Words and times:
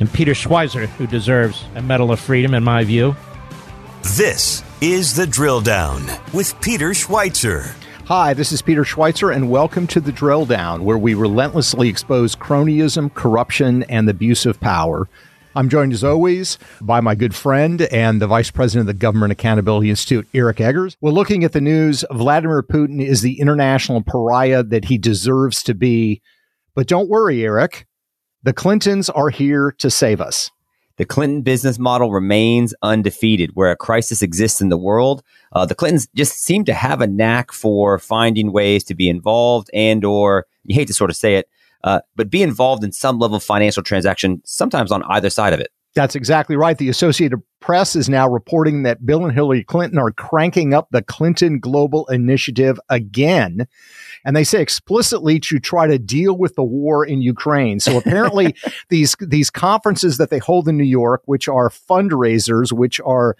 and 0.00 0.12
Peter 0.12 0.32
Schweizer, 0.32 0.86
who 0.86 1.06
deserves 1.06 1.64
a 1.74 1.82
Medal 1.82 2.12
of 2.12 2.20
Freedom, 2.20 2.54
in 2.54 2.64
my 2.64 2.84
view. 2.84 3.16
This 4.16 4.62
is 4.80 5.14
The 5.14 5.26
Drill 5.26 5.60
Down 5.60 6.06
with 6.32 6.60
Peter 6.60 6.90
Schweizer. 6.90 7.74
Hi, 8.06 8.32
this 8.32 8.52
is 8.52 8.62
Peter 8.62 8.84
Schweizer, 8.84 9.34
and 9.34 9.50
welcome 9.50 9.86
to 9.88 10.00
The 10.00 10.12
Drill 10.12 10.46
Down, 10.46 10.84
where 10.84 10.96
we 10.96 11.14
relentlessly 11.14 11.88
expose 11.88 12.36
cronyism, 12.36 13.12
corruption, 13.12 13.82
and 13.84 14.06
the 14.06 14.12
abuse 14.12 14.46
of 14.46 14.60
power. 14.60 15.08
I'm 15.56 15.68
joined 15.68 15.92
as 15.92 16.04
always 16.04 16.56
by 16.80 17.00
my 17.00 17.16
good 17.16 17.34
friend 17.34 17.82
and 17.82 18.22
the 18.22 18.28
Vice 18.28 18.50
President 18.52 18.88
of 18.88 18.94
the 18.94 19.00
Government 19.00 19.32
Accountability 19.32 19.90
Institute, 19.90 20.28
Eric 20.32 20.60
Eggers. 20.60 20.96
We're 21.00 21.10
looking 21.10 21.42
at 21.42 21.52
the 21.52 21.60
news. 21.60 22.04
Vladimir 22.12 22.62
Putin 22.62 23.04
is 23.04 23.22
the 23.22 23.40
international 23.40 24.02
pariah 24.02 24.62
that 24.62 24.84
he 24.84 24.98
deserves 24.98 25.64
to 25.64 25.74
be. 25.74 26.22
But 26.76 26.86
don't 26.86 27.08
worry, 27.08 27.42
Eric. 27.42 27.87
The 28.48 28.54
Clintons 28.54 29.10
are 29.10 29.28
here 29.28 29.72
to 29.72 29.90
save 29.90 30.22
us. 30.22 30.50
The 30.96 31.04
Clinton 31.04 31.42
business 31.42 31.78
model 31.78 32.10
remains 32.10 32.72
undefeated. 32.80 33.50
Where 33.52 33.70
a 33.70 33.76
crisis 33.76 34.22
exists 34.22 34.62
in 34.62 34.70
the 34.70 34.78
world, 34.78 35.22
uh, 35.52 35.66
the 35.66 35.74
Clintons 35.74 36.08
just 36.14 36.42
seem 36.42 36.64
to 36.64 36.72
have 36.72 37.02
a 37.02 37.06
knack 37.06 37.52
for 37.52 37.98
finding 37.98 38.50
ways 38.50 38.84
to 38.84 38.94
be 38.94 39.10
involved 39.10 39.68
and 39.74 40.02
or, 40.02 40.46
you 40.64 40.74
hate 40.74 40.88
to 40.88 40.94
sort 40.94 41.10
of 41.10 41.16
say 41.16 41.34
it, 41.34 41.46
uh, 41.84 42.00
but 42.16 42.30
be 42.30 42.42
involved 42.42 42.84
in 42.84 42.90
some 42.90 43.18
level 43.18 43.36
of 43.36 43.42
financial 43.42 43.82
transaction, 43.82 44.40
sometimes 44.46 44.90
on 44.90 45.02
either 45.10 45.28
side 45.28 45.52
of 45.52 45.60
it. 45.60 45.68
That's 45.98 46.14
exactly 46.14 46.54
right. 46.54 46.78
The 46.78 46.90
Associated 46.90 47.42
Press 47.58 47.96
is 47.96 48.08
now 48.08 48.28
reporting 48.28 48.84
that 48.84 49.04
Bill 49.04 49.24
and 49.24 49.34
Hillary 49.34 49.64
Clinton 49.64 49.98
are 49.98 50.12
cranking 50.12 50.72
up 50.72 50.86
the 50.92 51.02
Clinton 51.02 51.58
Global 51.58 52.06
Initiative 52.06 52.78
again. 52.88 53.66
And 54.24 54.36
they 54.36 54.44
say 54.44 54.62
explicitly 54.62 55.40
to 55.40 55.58
try 55.58 55.88
to 55.88 55.98
deal 55.98 56.38
with 56.38 56.54
the 56.54 56.62
war 56.62 57.04
in 57.04 57.20
Ukraine. 57.20 57.80
So 57.80 57.98
apparently 57.98 58.54
these 58.90 59.16
these 59.18 59.50
conferences 59.50 60.18
that 60.18 60.30
they 60.30 60.38
hold 60.38 60.68
in 60.68 60.76
New 60.76 60.84
York, 60.84 61.22
which 61.24 61.48
are 61.48 61.68
fundraisers, 61.68 62.70
which 62.70 63.00
are 63.00 63.36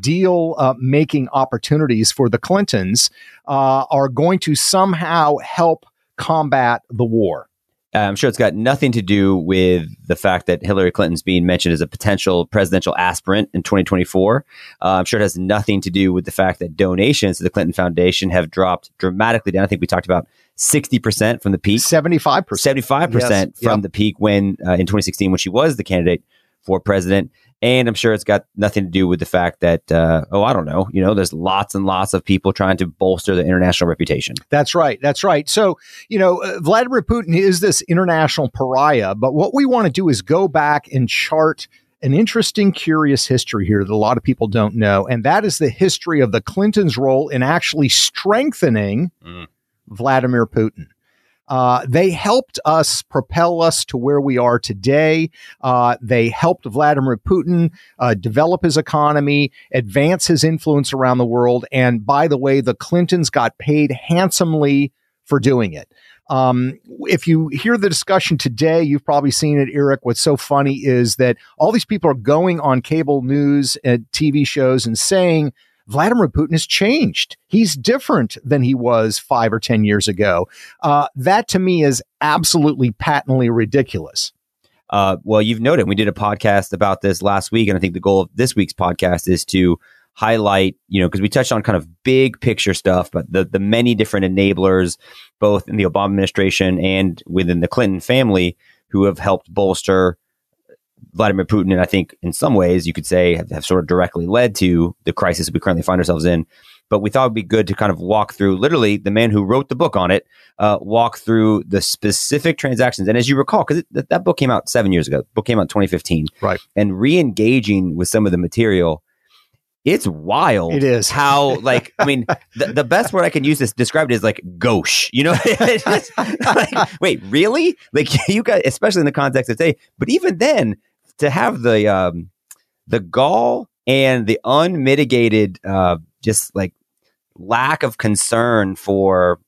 deal 0.00 0.56
uh, 0.58 0.74
making 0.80 1.28
opportunities 1.28 2.10
for 2.10 2.28
the 2.28 2.38
Clintons, 2.38 3.10
uh, 3.46 3.84
are 3.88 4.08
going 4.08 4.40
to 4.40 4.56
somehow 4.56 5.36
help 5.36 5.86
combat 6.16 6.82
the 6.90 7.04
war. 7.04 7.49
Uh, 7.92 7.98
I'm 7.98 8.14
sure 8.14 8.28
it's 8.28 8.38
got 8.38 8.54
nothing 8.54 8.92
to 8.92 9.02
do 9.02 9.36
with 9.36 9.88
the 10.06 10.14
fact 10.14 10.46
that 10.46 10.64
Hillary 10.64 10.92
Clinton's 10.92 11.22
being 11.22 11.44
mentioned 11.44 11.72
as 11.72 11.80
a 11.80 11.88
potential 11.88 12.46
presidential 12.46 12.96
aspirant 12.96 13.50
in 13.52 13.64
2024. 13.64 14.44
Uh, 14.80 14.88
I'm 14.88 15.04
sure 15.04 15.18
it 15.18 15.24
has 15.24 15.36
nothing 15.36 15.80
to 15.80 15.90
do 15.90 16.12
with 16.12 16.24
the 16.24 16.30
fact 16.30 16.60
that 16.60 16.76
donations 16.76 17.38
to 17.38 17.42
the 17.42 17.50
Clinton 17.50 17.72
Foundation 17.72 18.30
have 18.30 18.50
dropped 18.50 18.96
dramatically 18.98 19.50
down. 19.50 19.64
I 19.64 19.66
think 19.66 19.80
we 19.80 19.88
talked 19.88 20.06
about 20.06 20.28
60% 20.56 21.42
from 21.42 21.50
the 21.50 21.58
peak. 21.58 21.80
75%. 21.80 22.44
75% 22.44 23.12
yes. 23.12 23.58
from 23.60 23.78
yep. 23.78 23.82
the 23.82 23.90
peak 23.90 24.16
when 24.18 24.56
uh, 24.64 24.72
in 24.72 24.86
2016 24.86 25.32
when 25.32 25.38
she 25.38 25.48
was 25.48 25.76
the 25.76 25.84
candidate 25.84 26.22
for 26.62 26.78
president. 26.78 27.32
And 27.62 27.88
I'm 27.88 27.94
sure 27.94 28.14
it's 28.14 28.24
got 28.24 28.46
nothing 28.56 28.84
to 28.84 28.90
do 28.90 29.06
with 29.06 29.20
the 29.20 29.26
fact 29.26 29.60
that, 29.60 29.92
uh, 29.92 30.24
oh, 30.32 30.42
I 30.42 30.54
don't 30.54 30.64
know, 30.64 30.88
you 30.92 31.02
know, 31.02 31.12
there's 31.12 31.32
lots 31.32 31.74
and 31.74 31.84
lots 31.84 32.14
of 32.14 32.24
people 32.24 32.54
trying 32.54 32.78
to 32.78 32.86
bolster 32.86 33.34
the 33.34 33.44
international 33.44 33.88
reputation. 33.88 34.36
That's 34.48 34.74
right. 34.74 34.98
That's 35.02 35.22
right. 35.22 35.46
So, 35.48 35.78
you 36.08 36.18
know, 36.18 36.42
uh, 36.42 36.60
Vladimir 36.60 37.02
Putin 37.02 37.36
is 37.36 37.60
this 37.60 37.82
international 37.82 38.48
pariah, 38.48 39.14
but 39.14 39.34
what 39.34 39.54
we 39.54 39.66
want 39.66 39.86
to 39.86 39.92
do 39.92 40.08
is 40.08 40.22
go 40.22 40.48
back 40.48 40.90
and 40.90 41.08
chart 41.08 41.68
an 42.02 42.14
interesting, 42.14 42.72
curious 42.72 43.26
history 43.26 43.66
here 43.66 43.84
that 43.84 43.92
a 43.92 43.96
lot 43.96 44.16
of 44.16 44.22
people 44.22 44.46
don't 44.46 44.74
know. 44.74 45.06
And 45.06 45.22
that 45.24 45.44
is 45.44 45.58
the 45.58 45.68
history 45.68 46.20
of 46.20 46.32
the 46.32 46.40
Clintons' 46.40 46.96
role 46.96 47.28
in 47.28 47.42
actually 47.42 47.90
strengthening 47.90 49.10
mm. 49.22 49.46
Vladimir 49.88 50.46
Putin. 50.46 50.86
Uh, 51.50 51.84
they 51.88 52.10
helped 52.10 52.60
us 52.64 53.02
propel 53.02 53.60
us 53.60 53.84
to 53.84 53.96
where 53.96 54.20
we 54.20 54.38
are 54.38 54.58
today. 54.58 55.28
Uh, 55.60 55.96
they 56.00 56.28
helped 56.28 56.64
Vladimir 56.64 57.16
Putin 57.16 57.72
uh, 57.98 58.14
develop 58.14 58.62
his 58.62 58.76
economy, 58.76 59.50
advance 59.74 60.28
his 60.28 60.44
influence 60.44 60.92
around 60.92 61.18
the 61.18 61.26
world. 61.26 61.66
And 61.72 62.06
by 62.06 62.28
the 62.28 62.38
way, 62.38 62.60
the 62.60 62.74
Clintons 62.74 63.30
got 63.30 63.58
paid 63.58 63.90
handsomely 63.90 64.92
for 65.24 65.40
doing 65.40 65.72
it. 65.72 65.92
Um, 66.28 66.78
if 67.00 67.26
you 67.26 67.48
hear 67.48 67.76
the 67.76 67.88
discussion 67.88 68.38
today, 68.38 68.84
you've 68.84 69.04
probably 69.04 69.32
seen 69.32 69.58
it, 69.58 69.68
Eric. 69.72 70.00
What's 70.04 70.20
so 70.20 70.36
funny 70.36 70.76
is 70.76 71.16
that 71.16 71.36
all 71.58 71.72
these 71.72 71.84
people 71.84 72.08
are 72.08 72.14
going 72.14 72.60
on 72.60 72.82
cable 72.82 73.22
news 73.22 73.76
and 73.82 74.06
TV 74.12 74.46
shows 74.46 74.86
and 74.86 74.96
saying 74.96 75.52
Vladimir 75.86 76.28
Putin 76.28 76.52
has 76.52 76.66
changed. 76.66 77.36
He's 77.46 77.74
different 77.74 78.36
than 78.44 78.62
he 78.62 78.74
was 78.74 79.18
five 79.18 79.52
or 79.52 79.60
10 79.60 79.84
years 79.84 80.08
ago. 80.08 80.48
Uh, 80.82 81.08
that 81.16 81.48
to 81.48 81.58
me 81.58 81.82
is 81.82 82.02
absolutely 82.20 82.92
patently 82.92 83.50
ridiculous. 83.50 84.32
Uh, 84.90 85.16
well, 85.22 85.40
you've 85.40 85.60
noted 85.60 85.88
we 85.88 85.94
did 85.94 86.08
a 86.08 86.12
podcast 86.12 86.72
about 86.72 87.00
this 87.00 87.22
last 87.22 87.52
week, 87.52 87.68
and 87.68 87.76
I 87.76 87.80
think 87.80 87.94
the 87.94 88.00
goal 88.00 88.22
of 88.22 88.30
this 88.34 88.56
week's 88.56 88.72
podcast 88.72 89.28
is 89.28 89.44
to 89.46 89.78
highlight, 90.14 90.76
you 90.88 91.00
know, 91.00 91.08
because 91.08 91.20
we 91.20 91.28
touched 91.28 91.52
on 91.52 91.62
kind 91.62 91.76
of 91.76 91.88
big 92.02 92.40
picture 92.40 92.74
stuff, 92.74 93.10
but 93.10 93.30
the 93.30 93.44
the 93.44 93.60
many 93.60 93.94
different 93.94 94.26
enablers, 94.26 94.98
both 95.38 95.68
in 95.68 95.76
the 95.76 95.84
Obama 95.84 96.06
administration 96.06 96.78
and 96.80 97.22
within 97.26 97.60
the 97.60 97.68
Clinton 97.68 98.00
family, 98.00 98.56
who 98.88 99.04
have 99.04 99.18
helped 99.18 99.52
bolster 99.52 100.18
Vladimir 101.12 101.44
Putin, 101.44 101.72
and 101.72 101.80
I 101.80 101.86
think 101.86 102.14
in 102.22 102.32
some 102.32 102.54
ways 102.54 102.86
you 102.86 102.92
could 102.92 103.06
say 103.06 103.34
have, 103.36 103.50
have, 103.50 103.64
sort 103.64 103.80
of 103.80 103.86
directly 103.86 104.26
led 104.26 104.54
to 104.56 104.94
the 105.04 105.12
crisis 105.12 105.50
we 105.52 105.60
currently 105.60 105.82
find 105.82 106.00
ourselves 106.00 106.24
in. 106.24 106.46
But 106.88 107.00
we 107.00 107.10
thought 107.10 107.26
it'd 107.26 107.34
be 107.34 107.44
good 107.44 107.68
to 107.68 107.74
kind 107.74 107.92
of 107.92 108.00
walk 108.00 108.34
through, 108.34 108.56
literally, 108.56 108.96
the 108.96 109.12
man 109.12 109.30
who 109.30 109.44
wrote 109.44 109.68
the 109.68 109.76
book 109.76 109.96
on 109.96 110.10
it, 110.10 110.26
uh, 110.58 110.78
walk 110.80 111.18
through 111.18 111.62
the 111.68 111.80
specific 111.80 112.58
transactions. 112.58 113.06
And 113.06 113.16
as 113.16 113.28
you 113.28 113.36
recall, 113.36 113.64
because 113.64 113.84
th- 113.94 114.06
that 114.08 114.24
book 114.24 114.36
came 114.36 114.50
out 114.50 114.68
seven 114.68 114.92
years 114.92 115.06
ago, 115.06 115.18
the 115.18 115.26
book 115.34 115.46
came 115.46 115.58
out 115.58 115.62
in 115.62 115.68
2015, 115.68 116.26
right? 116.40 116.58
And 116.74 116.98
re-engaging 116.98 117.94
with 117.94 118.08
some 118.08 118.26
of 118.26 118.32
the 118.32 118.38
material, 118.38 119.04
it's 119.84 120.06
wild. 120.06 120.74
It 120.74 120.84
is 120.84 121.10
how 121.10 121.58
like 121.62 121.92
I 121.98 122.04
mean 122.04 122.26
the, 122.56 122.66
the 122.66 122.84
best 122.84 123.12
word 123.12 123.24
I 123.24 123.30
can 123.30 123.44
use 123.44 123.58
to 123.58 123.66
describe 123.68 124.10
it 124.10 124.14
is 124.14 124.22
like 124.22 124.40
gauche. 124.58 125.08
You 125.12 125.24
know, 125.24 125.36
like, 126.16 127.00
wait, 127.00 127.22
really? 127.24 127.76
Like 127.92 128.08
you 128.28 128.42
guys, 128.42 128.62
especially 128.64 129.00
in 129.00 129.06
the 129.06 129.12
context 129.12 129.50
of 129.50 129.56
today. 129.56 129.76
But 129.98 130.08
even 130.08 130.38
then, 130.38 130.76
to 131.20 131.30
have 131.30 131.62
the 131.62 131.86
um, 131.86 132.30
the 132.86 133.00
gall 133.00 133.68
and 133.86 134.26
the 134.26 134.40
unmitigated 134.44 135.58
uh, 135.64 135.98
just 136.22 136.54
like 136.54 136.74
lack 137.36 137.82
of 137.82 137.98
concern 137.98 138.76
for 138.76 139.40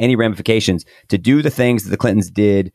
any 0.00 0.16
ramifications 0.16 0.84
to 1.08 1.18
do 1.18 1.42
the 1.42 1.50
things 1.50 1.84
that 1.84 1.90
the 1.90 1.96
Clintons 1.96 2.30
did 2.30 2.72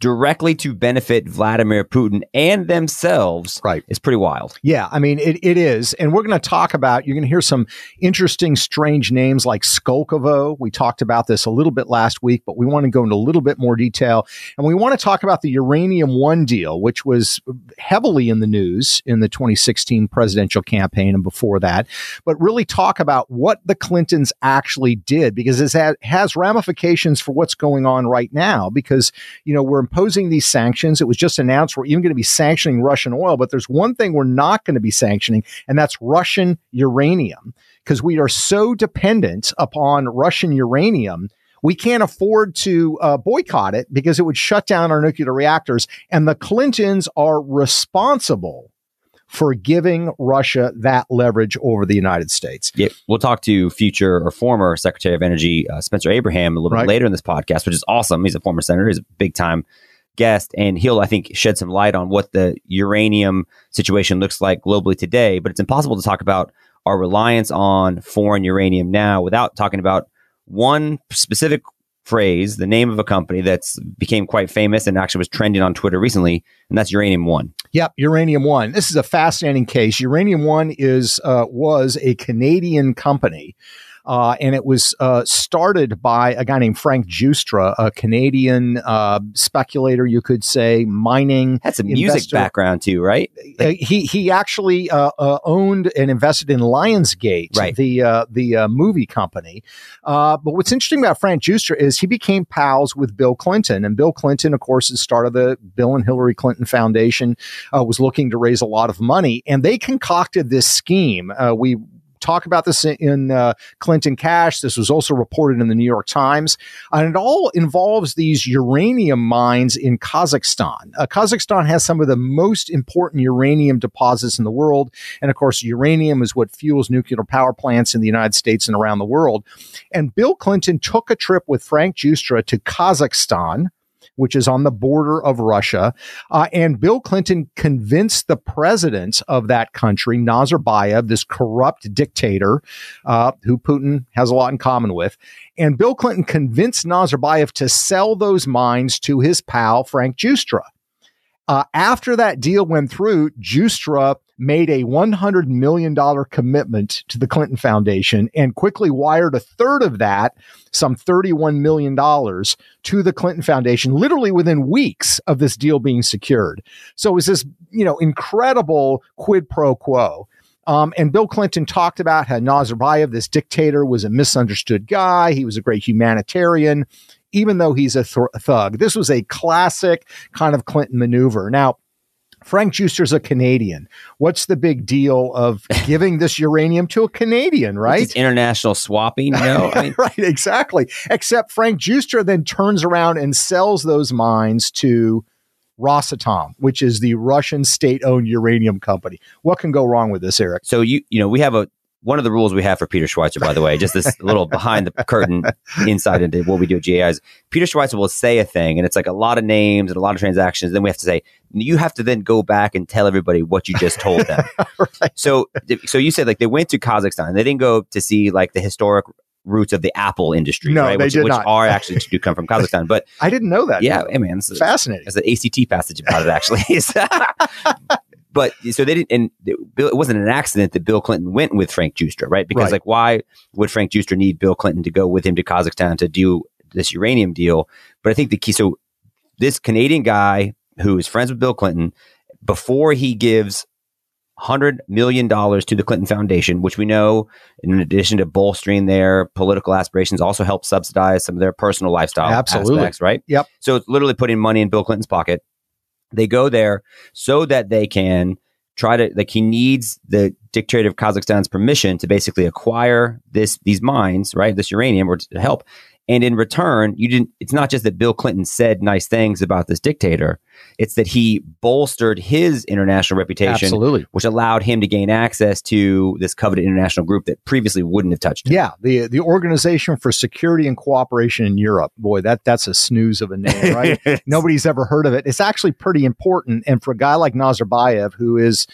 directly 0.00 0.54
to 0.54 0.74
benefit 0.74 1.26
Vladimir 1.26 1.82
Putin 1.82 2.22
and 2.34 2.68
themselves 2.68 3.60
right. 3.64 3.82
is 3.88 3.98
pretty 3.98 4.16
wild. 4.16 4.58
Yeah, 4.62 4.88
I 4.90 4.98
mean, 4.98 5.18
it, 5.18 5.38
it 5.42 5.56
is. 5.56 5.94
And 5.94 6.12
we're 6.12 6.22
going 6.22 6.38
to 6.38 6.48
talk 6.48 6.74
about, 6.74 7.06
you're 7.06 7.14
going 7.14 7.22
to 7.22 7.28
hear 7.28 7.40
some 7.40 7.66
interesting, 8.00 8.56
strange 8.56 9.10
names 9.10 9.46
like 9.46 9.62
Skolkovo. 9.62 10.56
We 10.58 10.70
talked 10.70 11.00
about 11.00 11.26
this 11.26 11.46
a 11.46 11.50
little 11.50 11.70
bit 11.70 11.88
last 11.88 12.22
week, 12.22 12.42
but 12.44 12.58
we 12.58 12.66
want 12.66 12.84
to 12.84 12.90
go 12.90 13.04
into 13.04 13.14
a 13.14 13.16
little 13.16 13.40
bit 13.40 13.58
more 13.58 13.74
detail. 13.74 14.26
And 14.58 14.66
we 14.66 14.74
want 14.74 14.98
to 14.98 15.02
talk 15.02 15.22
about 15.22 15.40
the 15.40 15.50
Uranium 15.50 16.18
One 16.18 16.44
deal, 16.44 16.80
which 16.80 17.06
was 17.06 17.40
heavily 17.78 18.28
in 18.28 18.40
the 18.40 18.46
news 18.46 19.02
in 19.06 19.20
the 19.20 19.28
2016 19.28 20.08
presidential 20.08 20.62
campaign 20.62 21.14
and 21.14 21.24
before 21.24 21.58
that, 21.60 21.86
but 22.24 22.40
really 22.40 22.66
talk 22.66 23.00
about 23.00 23.30
what 23.30 23.60
the 23.64 23.74
Clintons 23.74 24.32
actually 24.42 24.96
did 24.96 25.34
because 25.34 25.60
it 25.60 25.96
has 26.02 26.36
ramifications 26.36 27.20
for 27.20 27.32
what's 27.32 27.54
going 27.54 27.86
on 27.86 28.06
right 28.06 28.32
now 28.32 28.68
because, 28.68 29.10
you 29.44 29.54
know, 29.54 29.62
we're 29.62 29.85
imposing 29.86 30.28
these 30.28 30.46
sanctions. 30.46 31.00
It 31.00 31.06
was 31.06 31.16
just 31.16 31.38
announced 31.38 31.76
we're 31.76 31.86
even 31.86 32.02
going 32.02 32.10
to 32.10 32.14
be 32.16 32.22
sanctioning 32.24 32.82
Russian 32.82 33.12
oil, 33.12 33.36
but 33.36 33.50
there's 33.50 33.68
one 33.68 33.94
thing 33.94 34.12
we're 34.12 34.24
not 34.24 34.64
going 34.64 34.74
to 34.74 34.80
be 34.80 34.90
sanctioning, 34.90 35.44
and 35.68 35.78
that's 35.78 35.96
Russian 36.00 36.58
uranium, 36.72 37.54
because 37.84 38.02
we 38.02 38.18
are 38.18 38.28
so 38.28 38.74
dependent 38.74 39.52
upon 39.58 40.06
Russian 40.06 40.50
uranium. 40.50 41.28
We 41.62 41.74
can't 41.74 42.02
afford 42.02 42.54
to 42.56 42.98
uh, 43.00 43.16
boycott 43.16 43.74
it 43.74 43.92
because 43.92 44.18
it 44.18 44.24
would 44.24 44.36
shut 44.36 44.66
down 44.66 44.90
our 44.90 45.00
nuclear 45.00 45.32
reactors. 45.32 45.88
And 46.10 46.28
the 46.28 46.34
Clintons 46.34 47.08
are 47.16 47.40
responsible 47.40 48.70
for 49.26 49.54
giving 49.54 50.12
Russia 50.18 50.72
that 50.76 51.06
leverage 51.10 51.56
over 51.60 51.84
the 51.84 51.94
United 51.94 52.30
States. 52.30 52.72
Yeah, 52.74 52.88
we'll 53.08 53.18
talk 53.18 53.42
to 53.42 53.70
future 53.70 54.24
or 54.24 54.30
former 54.30 54.76
Secretary 54.76 55.14
of 55.14 55.22
Energy 55.22 55.68
uh, 55.68 55.80
Spencer 55.80 56.10
Abraham 56.10 56.56
a 56.56 56.60
little 56.60 56.76
right. 56.76 56.82
bit 56.82 56.88
later 56.88 57.06
in 57.06 57.12
this 57.12 57.22
podcast, 57.22 57.66
which 57.66 57.74
is 57.74 57.84
awesome. 57.88 58.24
He's 58.24 58.34
a 58.34 58.40
former 58.40 58.60
senator. 58.60 58.86
He's 58.88 58.98
a 58.98 59.04
big 59.18 59.34
time 59.34 59.64
guest, 60.16 60.54
and 60.56 60.78
he'll, 60.78 61.00
I 61.00 61.06
think, 61.06 61.32
shed 61.34 61.58
some 61.58 61.68
light 61.68 61.94
on 61.94 62.08
what 62.08 62.32
the 62.32 62.56
uranium 62.66 63.46
situation 63.70 64.20
looks 64.20 64.40
like 64.40 64.62
globally 64.62 64.96
today. 64.96 65.38
But 65.38 65.50
it's 65.50 65.60
impossible 65.60 65.96
to 65.96 66.02
talk 66.02 66.20
about 66.20 66.52
our 66.86 66.98
reliance 66.98 67.50
on 67.50 68.00
foreign 68.00 68.44
uranium 68.44 68.90
now 68.90 69.20
without 69.20 69.56
talking 69.56 69.80
about 69.80 70.08
one 70.46 71.00
specific 71.10 71.62
phrase, 72.06 72.56
the 72.56 72.66
name 72.66 72.88
of 72.88 72.98
a 72.98 73.04
company 73.04 73.40
that's 73.40 73.78
became 73.98 74.26
quite 74.26 74.50
famous 74.50 74.86
and 74.86 74.96
actually 74.96 75.18
was 75.18 75.28
trending 75.28 75.60
on 75.60 75.74
Twitter 75.74 75.98
recently, 75.98 76.44
and 76.68 76.78
that's 76.78 76.92
Uranium 76.92 77.26
One. 77.26 77.52
Yep, 77.72 77.92
Uranium 77.96 78.44
One. 78.44 78.72
This 78.72 78.90
is 78.90 78.96
a 78.96 79.02
fascinating 79.02 79.66
case. 79.66 80.00
Uranium 80.00 80.44
One 80.44 80.70
is 80.70 81.20
uh, 81.24 81.46
was 81.48 81.98
a 82.00 82.14
Canadian 82.14 82.94
company 82.94 83.56
uh, 84.06 84.36
and 84.40 84.54
it 84.54 84.64
was 84.64 84.94
uh, 85.00 85.24
started 85.24 86.00
by 86.00 86.32
a 86.34 86.44
guy 86.44 86.58
named 86.58 86.78
Frank 86.78 87.06
Giustra, 87.06 87.74
a 87.76 87.90
Canadian 87.90 88.78
uh, 88.78 89.18
speculator, 89.34 90.06
you 90.06 90.22
could 90.22 90.44
say, 90.44 90.84
mining. 90.84 91.60
Had 91.62 91.74
some 91.74 91.86
music 91.86 92.04
investor. 92.04 92.36
background 92.36 92.82
too, 92.82 93.02
right? 93.02 93.30
Uh, 93.58 93.72
he 93.78 94.02
he 94.02 94.30
actually 94.30 94.88
uh, 94.90 95.10
uh, 95.18 95.38
owned 95.44 95.92
and 95.96 96.10
invested 96.10 96.50
in 96.50 96.60
Lionsgate, 96.60 97.56
right. 97.56 97.74
the 97.74 98.26
the 98.30 98.66
movie 98.68 99.06
company. 99.06 99.62
but 100.04 100.44
what's 100.44 100.70
interesting 100.70 101.00
about 101.00 101.18
Frank 101.18 101.42
Giustra 101.42 101.76
is 101.76 101.98
he 101.98 102.06
became 102.06 102.44
pals 102.44 102.94
with 102.94 103.16
Bill 103.16 103.34
Clinton, 103.34 103.84
and 103.84 103.96
Bill 103.96 104.12
Clinton, 104.12 104.54
of 104.54 104.60
course, 104.60 104.90
is 104.90 105.00
started 105.00 105.32
the 105.32 105.58
Bill 105.74 105.96
and 105.96 106.04
Hillary 106.04 106.34
Clinton 106.34 106.64
Foundation, 106.64 107.36
was 107.72 107.98
looking 107.98 108.30
to 108.30 108.38
raise 108.38 108.60
a 108.60 108.66
lot 108.66 108.88
of 108.88 109.00
money, 109.00 109.42
and 109.46 109.64
they 109.64 109.78
concocted 109.78 110.50
this 110.50 110.68
scheme. 110.68 111.32
we 111.56 111.76
talk 112.20 112.46
about 112.46 112.64
this 112.64 112.84
in 112.84 113.30
uh, 113.30 113.54
Clinton 113.78 114.16
Cash. 114.16 114.60
This 114.60 114.76
was 114.76 114.90
also 114.90 115.14
reported 115.14 115.60
in 115.60 115.68
the 115.68 115.74
New 115.74 115.84
York 115.84 116.06
Times. 116.06 116.58
And 116.92 117.08
it 117.08 117.16
all 117.16 117.50
involves 117.50 118.14
these 118.14 118.46
uranium 118.46 119.20
mines 119.20 119.76
in 119.76 119.98
Kazakhstan. 119.98 120.92
Uh, 120.98 121.06
Kazakhstan 121.06 121.66
has 121.66 121.84
some 121.84 122.00
of 122.00 122.06
the 122.06 122.16
most 122.16 122.70
important 122.70 123.22
uranium 123.22 123.78
deposits 123.78 124.38
in 124.38 124.44
the 124.44 124.50
world. 124.50 124.92
And 125.20 125.30
of 125.30 125.36
course, 125.36 125.62
uranium 125.62 126.22
is 126.22 126.34
what 126.34 126.54
fuels 126.54 126.90
nuclear 126.90 127.24
power 127.24 127.52
plants 127.52 127.94
in 127.94 128.00
the 128.00 128.06
United 128.06 128.34
States 128.34 128.68
and 128.68 128.76
around 128.76 128.98
the 128.98 129.04
world. 129.04 129.44
And 129.92 130.14
Bill 130.14 130.34
Clinton 130.34 130.78
took 130.78 131.10
a 131.10 131.16
trip 131.16 131.44
with 131.46 131.62
Frank 131.62 131.96
Giustra 131.96 132.44
to 132.46 132.58
Kazakhstan 132.58 133.66
which 134.16 134.34
is 134.34 134.48
on 134.48 134.64
the 134.64 134.70
border 134.70 135.22
of 135.22 135.38
Russia. 135.38 135.94
Uh, 136.30 136.48
and 136.52 136.80
Bill 136.80 137.00
Clinton 137.00 137.48
convinced 137.54 138.26
the 138.26 138.36
president 138.36 139.22
of 139.28 139.48
that 139.48 139.72
country, 139.72 140.18
Nazarbayev, 140.18 141.08
this 141.08 141.24
corrupt 141.24 141.92
dictator 141.94 142.62
uh, 143.04 143.32
who 143.44 143.56
Putin 143.58 144.04
has 144.12 144.30
a 144.30 144.34
lot 144.34 144.52
in 144.52 144.58
common 144.58 144.94
with. 144.94 145.16
And 145.56 145.78
Bill 145.78 145.94
Clinton 145.94 146.24
convinced 146.24 146.84
Nazarbayev 146.84 147.52
to 147.52 147.68
sell 147.68 148.16
those 148.16 148.46
mines 148.46 148.98
to 149.00 149.20
his 149.20 149.40
pal, 149.40 149.84
Frank 149.84 150.16
Giustra. 150.16 150.62
Uh, 151.48 151.64
after 151.72 152.16
that 152.16 152.40
deal 152.40 152.66
went 152.66 152.90
through, 152.90 153.30
Giustra 153.40 154.16
made 154.38 154.68
a 154.68 154.84
$100 154.84 155.46
million 155.46 155.96
commitment 156.30 157.04
to 157.08 157.18
the 157.18 157.26
Clinton 157.26 157.56
Foundation 157.56 158.28
and 158.34 158.54
quickly 158.54 158.90
wired 158.90 159.34
a 159.34 159.40
third 159.40 159.82
of 159.82 159.98
that, 159.98 160.36
some 160.72 160.94
$31 160.94 161.56
million, 161.56 161.96
to 161.96 163.02
the 163.02 163.12
Clinton 163.12 163.42
Foundation, 163.42 163.94
literally 163.94 164.30
within 164.30 164.68
weeks 164.68 165.18
of 165.20 165.38
this 165.38 165.56
deal 165.56 165.78
being 165.78 166.02
secured. 166.02 166.62
So 166.94 167.10
it 167.10 167.14
was 167.14 167.26
this, 167.26 167.44
you 167.70 167.84
know, 167.84 167.96
incredible 167.98 169.02
quid 169.16 169.48
pro 169.48 169.74
quo. 169.74 170.28
Um, 170.66 170.92
and 170.96 171.12
Bill 171.12 171.28
Clinton 171.28 171.64
talked 171.64 172.00
about 172.00 172.26
how 172.26 172.38
Nazarbayev, 172.40 173.12
this 173.12 173.28
dictator, 173.28 173.86
was 173.86 174.04
a 174.04 174.10
misunderstood 174.10 174.86
guy. 174.86 175.32
He 175.32 175.44
was 175.44 175.56
a 175.56 175.62
great 175.62 175.86
humanitarian, 175.86 176.86
even 177.32 177.58
though 177.58 177.72
he's 177.72 177.94
a 177.94 178.02
th- 178.02 178.26
thug. 178.38 178.78
This 178.78 178.96
was 178.96 179.08
a 179.08 179.22
classic 179.22 180.08
kind 180.32 180.54
of 180.54 180.64
Clinton 180.64 180.98
maneuver. 180.98 181.50
Now, 181.50 181.78
Frank 182.46 182.74
Giustra's 182.74 183.12
a 183.12 183.18
Canadian. 183.18 183.88
What's 184.18 184.46
the 184.46 184.54
big 184.54 184.86
deal 184.86 185.32
of 185.34 185.66
giving 185.84 186.18
this 186.18 186.38
uranium 186.38 186.86
to 186.88 187.02
a 187.02 187.08
Canadian, 187.08 187.76
right? 187.76 188.02
It's 188.02 188.14
international 188.14 188.76
swapping, 188.76 189.32
know? 189.32 189.72
I 189.74 189.82
mean, 189.82 189.94
right, 189.98 190.18
exactly. 190.18 190.88
Except 191.10 191.50
Frank 191.50 191.80
Giustra 191.80 192.24
then 192.24 192.44
turns 192.44 192.84
around 192.84 193.18
and 193.18 193.36
sells 193.36 193.82
those 193.82 194.12
mines 194.12 194.70
to 194.72 195.24
Rosatom, 195.78 196.54
which 196.58 196.82
is 196.82 197.00
the 197.00 197.14
Russian 197.14 197.64
state-owned 197.64 198.28
uranium 198.28 198.78
company. 198.78 199.18
What 199.42 199.58
can 199.58 199.72
go 199.72 199.84
wrong 199.84 200.10
with 200.10 200.22
this, 200.22 200.40
Eric? 200.40 200.62
So 200.64 200.82
you 200.82 201.02
you 201.10 201.18
know, 201.18 201.28
we 201.28 201.40
have 201.40 201.54
a 201.56 201.68
one 202.06 202.18
of 202.18 202.24
the 202.24 202.30
rules 202.30 202.54
we 202.54 202.62
have 202.62 202.78
for 202.78 202.86
Peter 202.86 203.06
Schweizer, 203.06 203.40
by 203.40 203.52
the 203.52 203.60
way, 203.60 203.76
just 203.76 203.92
this 203.92 204.20
little 204.22 204.46
behind 204.58 204.86
the 204.86 205.04
curtain 205.04 205.42
insight 205.88 206.22
into 206.22 206.44
what 206.44 206.60
we 206.60 206.66
do 206.66 206.76
at 206.76 206.84
GAI 206.84 207.08
is 207.08 207.20
Peter 207.50 207.66
Schweizer 207.66 207.94
will 207.94 208.08
say 208.08 208.38
a 208.38 208.44
thing 208.44 208.78
and 208.78 208.86
it's 208.86 208.94
like 208.94 209.08
a 209.08 209.12
lot 209.12 209.38
of 209.38 209.44
names 209.44 209.90
and 209.90 209.96
a 209.96 210.00
lot 210.00 210.14
of 210.14 210.20
transactions. 210.20 210.72
Then 210.72 210.84
we 210.84 210.88
have 210.88 210.96
to 210.98 211.04
say, 211.04 211.24
you 211.50 211.76
have 211.78 211.92
to 211.94 212.04
then 212.04 212.20
go 212.20 212.44
back 212.44 212.76
and 212.76 212.88
tell 212.88 213.08
everybody 213.08 213.42
what 213.42 213.66
you 213.66 213.74
just 213.78 213.98
told 213.98 214.20
them. 214.28 214.44
right. 214.78 215.10
So, 215.16 215.50
so 215.84 215.98
you 215.98 216.12
said 216.12 216.28
like 216.28 216.38
they 216.38 216.46
went 216.46 216.68
to 216.68 216.78
Kazakhstan. 216.78 217.34
They 217.34 217.42
didn't 217.42 217.58
go 217.58 217.82
to 217.82 218.00
see 218.00 218.30
like 218.30 218.52
the 218.52 218.60
historic 218.60 219.06
roots 219.44 219.72
of 219.72 219.82
the 219.82 219.92
Apple 219.96 220.32
industry, 220.32 220.72
no, 220.72 220.82
right? 220.82 220.98
They 220.98 221.06
which, 221.06 221.14
did 221.14 221.24
which 221.24 221.30
not. 221.32 221.44
are 221.44 221.66
actually 221.66 221.98
do 221.98 222.20
come 222.20 222.36
from 222.36 222.46
Kazakhstan. 222.46 222.86
But 222.86 223.08
I 223.20 223.30
didn't 223.30 223.48
know 223.48 223.66
that. 223.66 223.82
Yeah, 223.82 224.04
hey 224.08 224.18
man, 224.18 224.38
it's 224.38 224.56
fascinating. 224.56 225.06
There's 225.06 225.16
an 225.16 225.28
ACT 225.28 225.68
passage 225.68 225.98
about 225.98 226.22
it 226.22 226.28
actually. 226.28 226.62
But 228.36 228.52
so 228.70 228.84
they 228.84 228.94
didn't, 228.94 229.10
and 229.10 229.30
it 229.46 229.96
wasn't 229.96 230.20
an 230.20 230.28
accident 230.28 230.72
that 230.72 230.84
Bill 230.84 231.00
Clinton 231.00 231.32
went 231.32 231.54
with 231.54 231.72
Frank 231.72 231.96
Giustra, 231.96 232.26
right? 232.28 232.46
Because 232.46 232.64
right. 232.64 232.72
like, 232.72 232.86
why 232.86 233.22
would 233.54 233.70
Frank 233.70 233.90
Giustra 233.90 234.16
need 234.16 234.38
Bill 234.38 234.54
Clinton 234.54 234.82
to 234.84 234.90
go 234.90 235.06
with 235.06 235.24
him 235.24 235.34
to 235.36 235.42
Kazakhstan 235.42 235.96
to 235.98 236.08
do 236.08 236.42
this 236.72 236.92
uranium 236.92 237.32
deal? 237.32 237.68
But 238.02 238.10
I 238.10 238.14
think 238.14 238.30
the 238.30 238.36
key, 238.36 238.52
so 238.52 238.78
this 239.38 239.58
Canadian 239.58 240.02
guy 240.02 240.54
who 240.82 240.98
is 240.98 241.06
friends 241.06 241.30
with 241.30 241.40
Bill 241.40 241.54
Clinton, 241.54 241.92
before 242.44 242.92
he 242.92 243.14
gives 243.14 243.66
hundred 244.38 244.82
million 244.86 245.28
dollars 245.28 245.64
to 245.64 245.74
the 245.74 245.82
Clinton 245.82 246.06
Foundation, 246.06 246.60
which 246.60 246.76
we 246.76 246.84
know, 246.84 247.28
in 247.62 247.80
addition 247.80 248.18
to 248.18 248.26
bolstering 248.26 248.86
their 248.86 249.26
political 249.34 249.74
aspirations, 249.74 250.20
also 250.20 250.44
helps 250.44 250.68
subsidize 250.68 251.24
some 251.24 251.36
of 251.36 251.40
their 251.40 251.52
personal 251.52 251.92
lifestyle 251.92 252.30
Absolutely. 252.30 252.78
aspects, 252.80 253.00
right? 253.00 253.22
Yep. 253.28 253.46
So 253.60 253.76
it's 253.76 253.88
literally 253.88 254.14
putting 254.14 254.38
money 254.38 254.60
in 254.60 254.68
Bill 254.68 254.84
Clinton's 254.84 255.06
pocket. 255.06 255.42
They 256.16 256.26
go 256.26 256.48
there 256.48 256.82
so 257.12 257.46
that 257.46 257.68
they 257.68 257.86
can 257.86 258.36
try 258.76 258.96
to 258.96 259.10
like 259.16 259.30
he 259.30 259.40
needs 259.40 259.98
the 260.08 260.34
dictator 260.52 260.88
of 260.88 260.96
Kazakhstan's 260.96 261.48
permission 261.48 261.98
to 261.98 262.06
basically 262.06 262.46
acquire 262.46 263.20
this 263.30 263.58
these 263.64 263.82
mines, 263.82 264.34
right? 264.34 264.54
This 264.54 264.70
uranium 264.70 265.08
or 265.08 265.16
to 265.16 265.40
help. 265.40 265.64
And 266.08 266.22
in 266.22 266.36
return, 266.36 266.94
you 266.96 267.08
didn't 267.08 267.30
it's 267.40 267.52
not 267.52 267.68
just 267.70 267.84
that 267.84 267.98
Bill 267.98 268.14
Clinton 268.14 268.44
said 268.44 268.82
nice 268.82 269.08
things 269.08 269.42
about 269.42 269.66
this 269.66 269.80
dictator. 269.80 270.38
It's 270.78 270.94
that 270.94 271.06
he 271.06 271.40
bolstered 271.60 272.18
his 272.18 272.64
international 272.66 273.18
reputation, 273.18 273.66
Absolutely. 273.66 274.06
which 274.12 274.24
allowed 274.24 274.62
him 274.62 274.80
to 274.80 274.86
gain 274.86 275.10
access 275.10 275.60
to 275.62 276.16
this 276.20 276.32
coveted 276.32 276.64
international 276.64 277.04
group 277.04 277.24
that 277.26 277.44
previously 277.44 277.82
wouldn't 277.82 278.12
have 278.12 278.20
touched 278.20 278.46
him. 278.46 278.52
Yeah, 278.52 278.72
the 278.80 279.08
the 279.08 279.20
Organization 279.20 279.96
for 279.96 280.12
Security 280.12 280.66
and 280.66 280.76
Cooperation 280.76 281.44
in 281.44 281.58
Europe. 281.58 281.92
Boy, 281.98 282.20
that 282.20 282.44
that's 282.44 282.68
a 282.68 282.74
snooze 282.74 283.20
of 283.20 283.32
a 283.32 283.36
name, 283.36 283.74
right? 283.74 284.22
Nobody's 284.26 284.64
ever 284.64 284.84
heard 284.84 285.06
of 285.06 285.14
it. 285.14 285.26
It's 285.26 285.40
actually 285.40 285.72
pretty 285.72 286.04
important, 286.04 286.64
and 286.66 286.82
for 286.82 286.92
a 286.92 286.96
guy 286.96 287.16
like 287.16 287.34
Nazarbayev, 287.34 288.14
who 288.14 288.36
is 288.36 288.66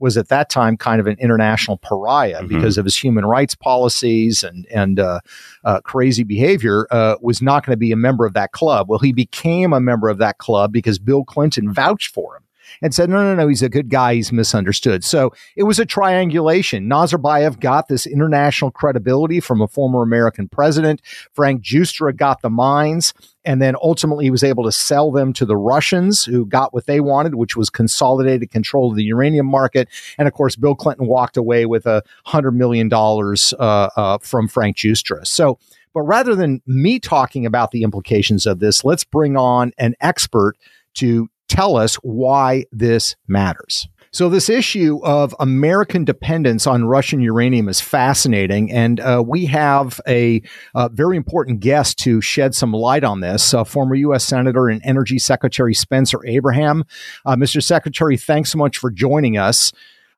was 0.00 0.16
at 0.16 0.28
that 0.28 0.48
time 0.50 0.76
kind 0.76 1.00
of 1.00 1.06
an 1.06 1.16
international 1.18 1.76
pariah 1.78 2.38
mm-hmm. 2.38 2.48
because 2.48 2.78
of 2.78 2.84
his 2.84 2.96
human 2.96 3.24
rights 3.24 3.54
policies 3.54 4.42
and 4.42 4.66
and 4.66 5.00
uh, 5.00 5.20
uh, 5.64 5.80
crazy 5.80 6.24
behavior. 6.24 6.86
Uh, 6.90 7.16
was 7.20 7.42
not 7.42 7.64
going 7.64 7.72
to 7.72 7.78
be 7.78 7.92
a 7.92 7.96
member 7.96 8.26
of 8.26 8.34
that 8.34 8.52
club. 8.52 8.88
Well, 8.88 8.98
he 8.98 9.12
became 9.12 9.72
a 9.72 9.80
member 9.80 10.08
of 10.08 10.18
that 10.18 10.38
club 10.38 10.72
because 10.72 10.98
Bill 10.98 11.24
Clinton 11.24 11.72
vouched 11.72 12.14
for 12.14 12.36
him 12.36 12.42
and 12.82 12.94
said, 12.94 13.08
no, 13.08 13.22
no, 13.22 13.34
no, 13.34 13.48
he's 13.48 13.62
a 13.62 13.68
good 13.68 13.88
guy. 13.88 14.14
He's 14.14 14.32
misunderstood. 14.32 15.04
So 15.04 15.32
it 15.56 15.64
was 15.64 15.78
a 15.78 15.86
triangulation. 15.86 16.88
Nazarbayev 16.88 17.60
got 17.60 17.88
this 17.88 18.06
international 18.06 18.70
credibility 18.70 19.40
from 19.40 19.60
a 19.60 19.68
former 19.68 20.02
American 20.02 20.48
president. 20.48 21.02
Frank 21.32 21.62
Giustra 21.62 22.16
got 22.16 22.42
the 22.42 22.50
mines. 22.50 23.14
And 23.44 23.62
then 23.62 23.76
ultimately 23.80 24.26
he 24.26 24.30
was 24.30 24.44
able 24.44 24.64
to 24.64 24.72
sell 24.72 25.10
them 25.10 25.32
to 25.32 25.46
the 25.46 25.56
Russians 25.56 26.24
who 26.24 26.44
got 26.44 26.74
what 26.74 26.86
they 26.86 27.00
wanted, 27.00 27.34
which 27.34 27.56
was 27.56 27.70
consolidated 27.70 28.50
control 28.50 28.90
of 28.90 28.96
the 28.96 29.04
uranium 29.04 29.46
market. 29.46 29.88
And 30.18 30.28
of 30.28 30.34
course, 30.34 30.54
Bill 30.54 30.74
Clinton 30.74 31.06
walked 31.06 31.38
away 31.38 31.64
with 31.64 31.86
a 31.86 32.02
hundred 32.26 32.52
million 32.52 32.88
dollars 32.90 33.54
uh, 33.58 33.88
uh, 33.96 34.18
from 34.18 34.48
Frank 34.48 34.76
Giustra. 34.76 35.26
So, 35.26 35.58
but 35.94 36.02
rather 36.02 36.34
than 36.34 36.60
me 36.66 36.98
talking 37.00 37.46
about 37.46 37.70
the 37.70 37.84
implications 37.84 38.44
of 38.44 38.58
this, 38.58 38.84
let's 38.84 39.04
bring 39.04 39.36
on 39.36 39.72
an 39.78 39.94
expert 40.00 40.56
to 40.94 41.30
tell 41.48 41.76
us 41.76 41.96
why 41.96 42.64
this 42.72 43.16
matters. 43.26 43.88
So, 44.10 44.30
this 44.30 44.48
issue 44.48 45.00
of 45.04 45.34
American 45.38 46.04
dependence 46.04 46.66
on 46.66 46.86
Russian 46.86 47.20
uranium 47.20 47.68
is 47.68 47.80
fascinating. 47.80 48.72
And 48.72 49.00
uh, 49.00 49.22
we 49.26 49.46
have 49.46 50.00
a, 50.08 50.42
very 50.90 51.16
important 51.16 51.60
guest 51.60 51.98
to 52.00 52.20
shed 52.20 52.54
some 52.54 52.72
light 52.72 53.04
on 53.04 53.20
this 53.20 53.52
uh, 53.52 53.64
former 53.64 53.94
U.S. 53.96 54.24
Senator 54.24 54.68
and 54.68 54.80
Energy 54.84 55.18
Secretary 55.18 55.74
Spencer 55.74 56.24
Abraham. 56.26 56.84
Uh, 57.26 57.36
Mr. 57.36 57.62
Secretary, 57.62 58.16
thanks 58.16 58.52
so 58.52 58.58
much 58.58 58.78
for 58.78 58.90
joining 58.90 59.36
us. 59.36 59.72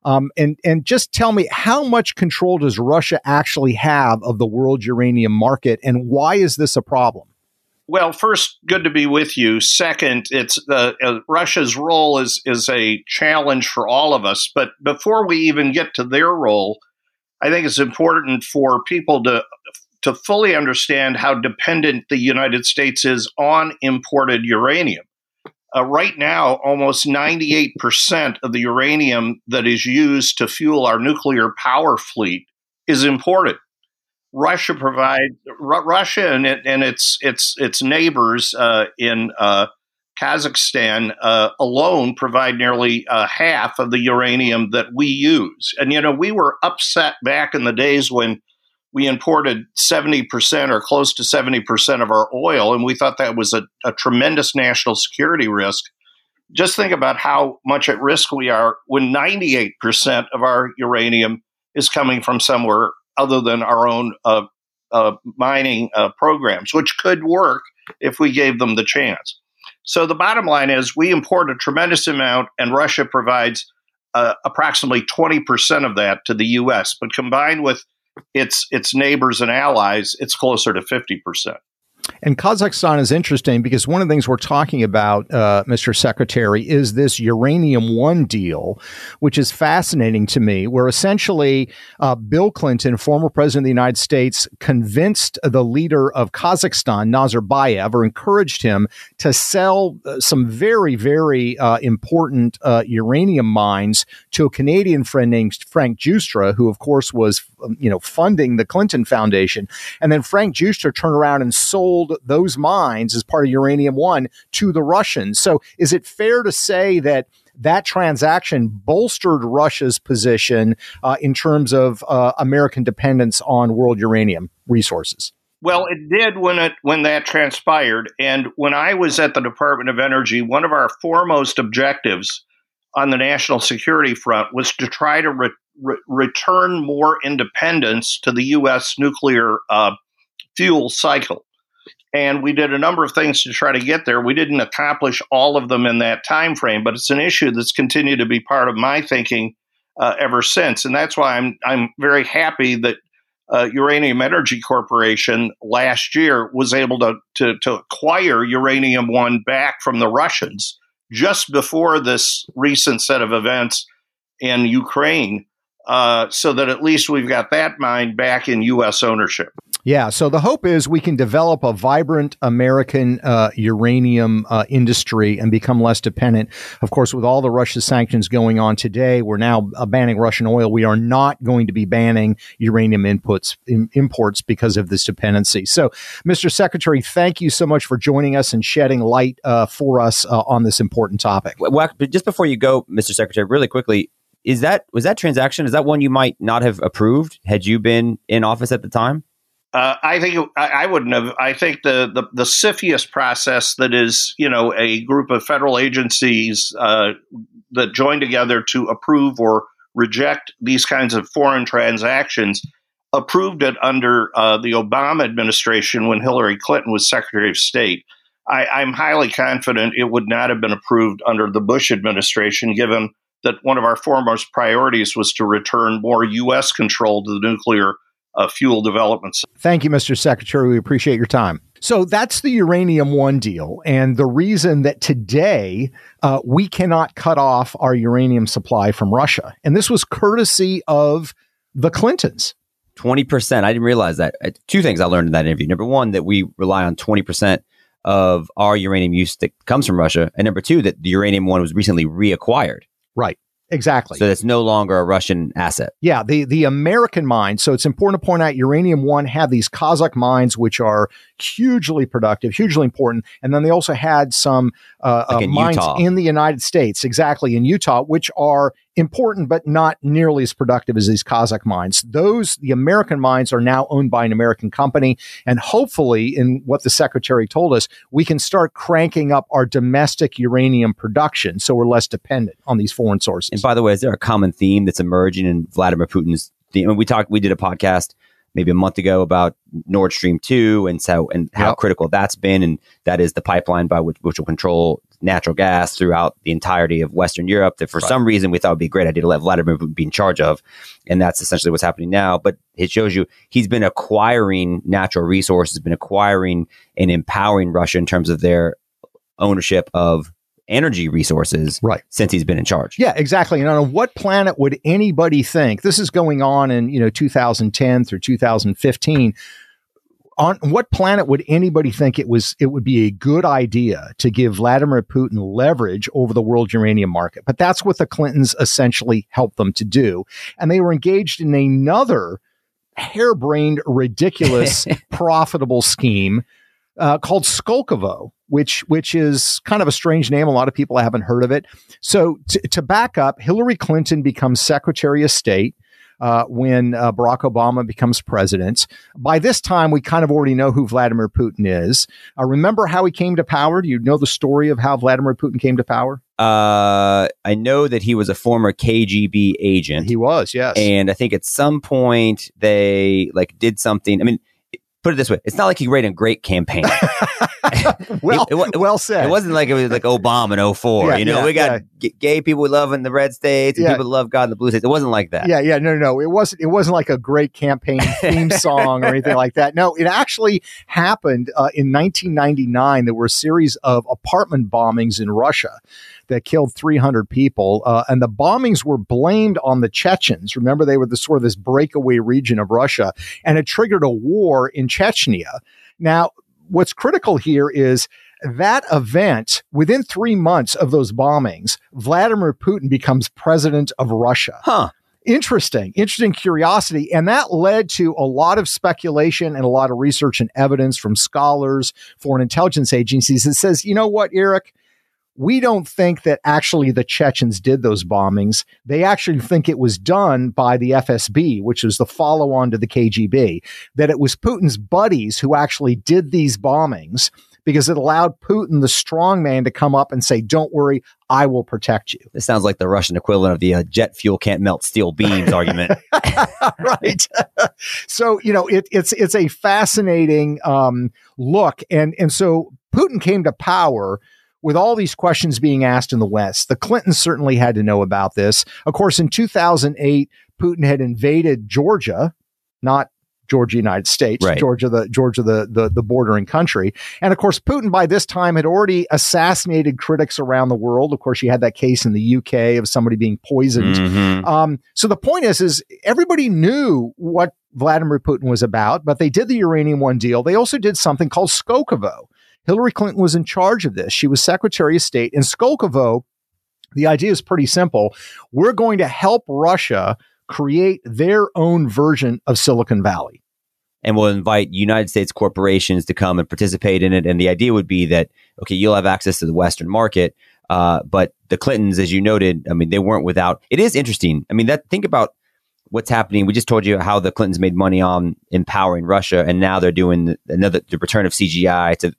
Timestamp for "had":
197.45-197.67, 259.27-259.51, 263.95-264.35, 447.57-447.75, 450.85-451.01, 458.55-458.65, 461.51-461.61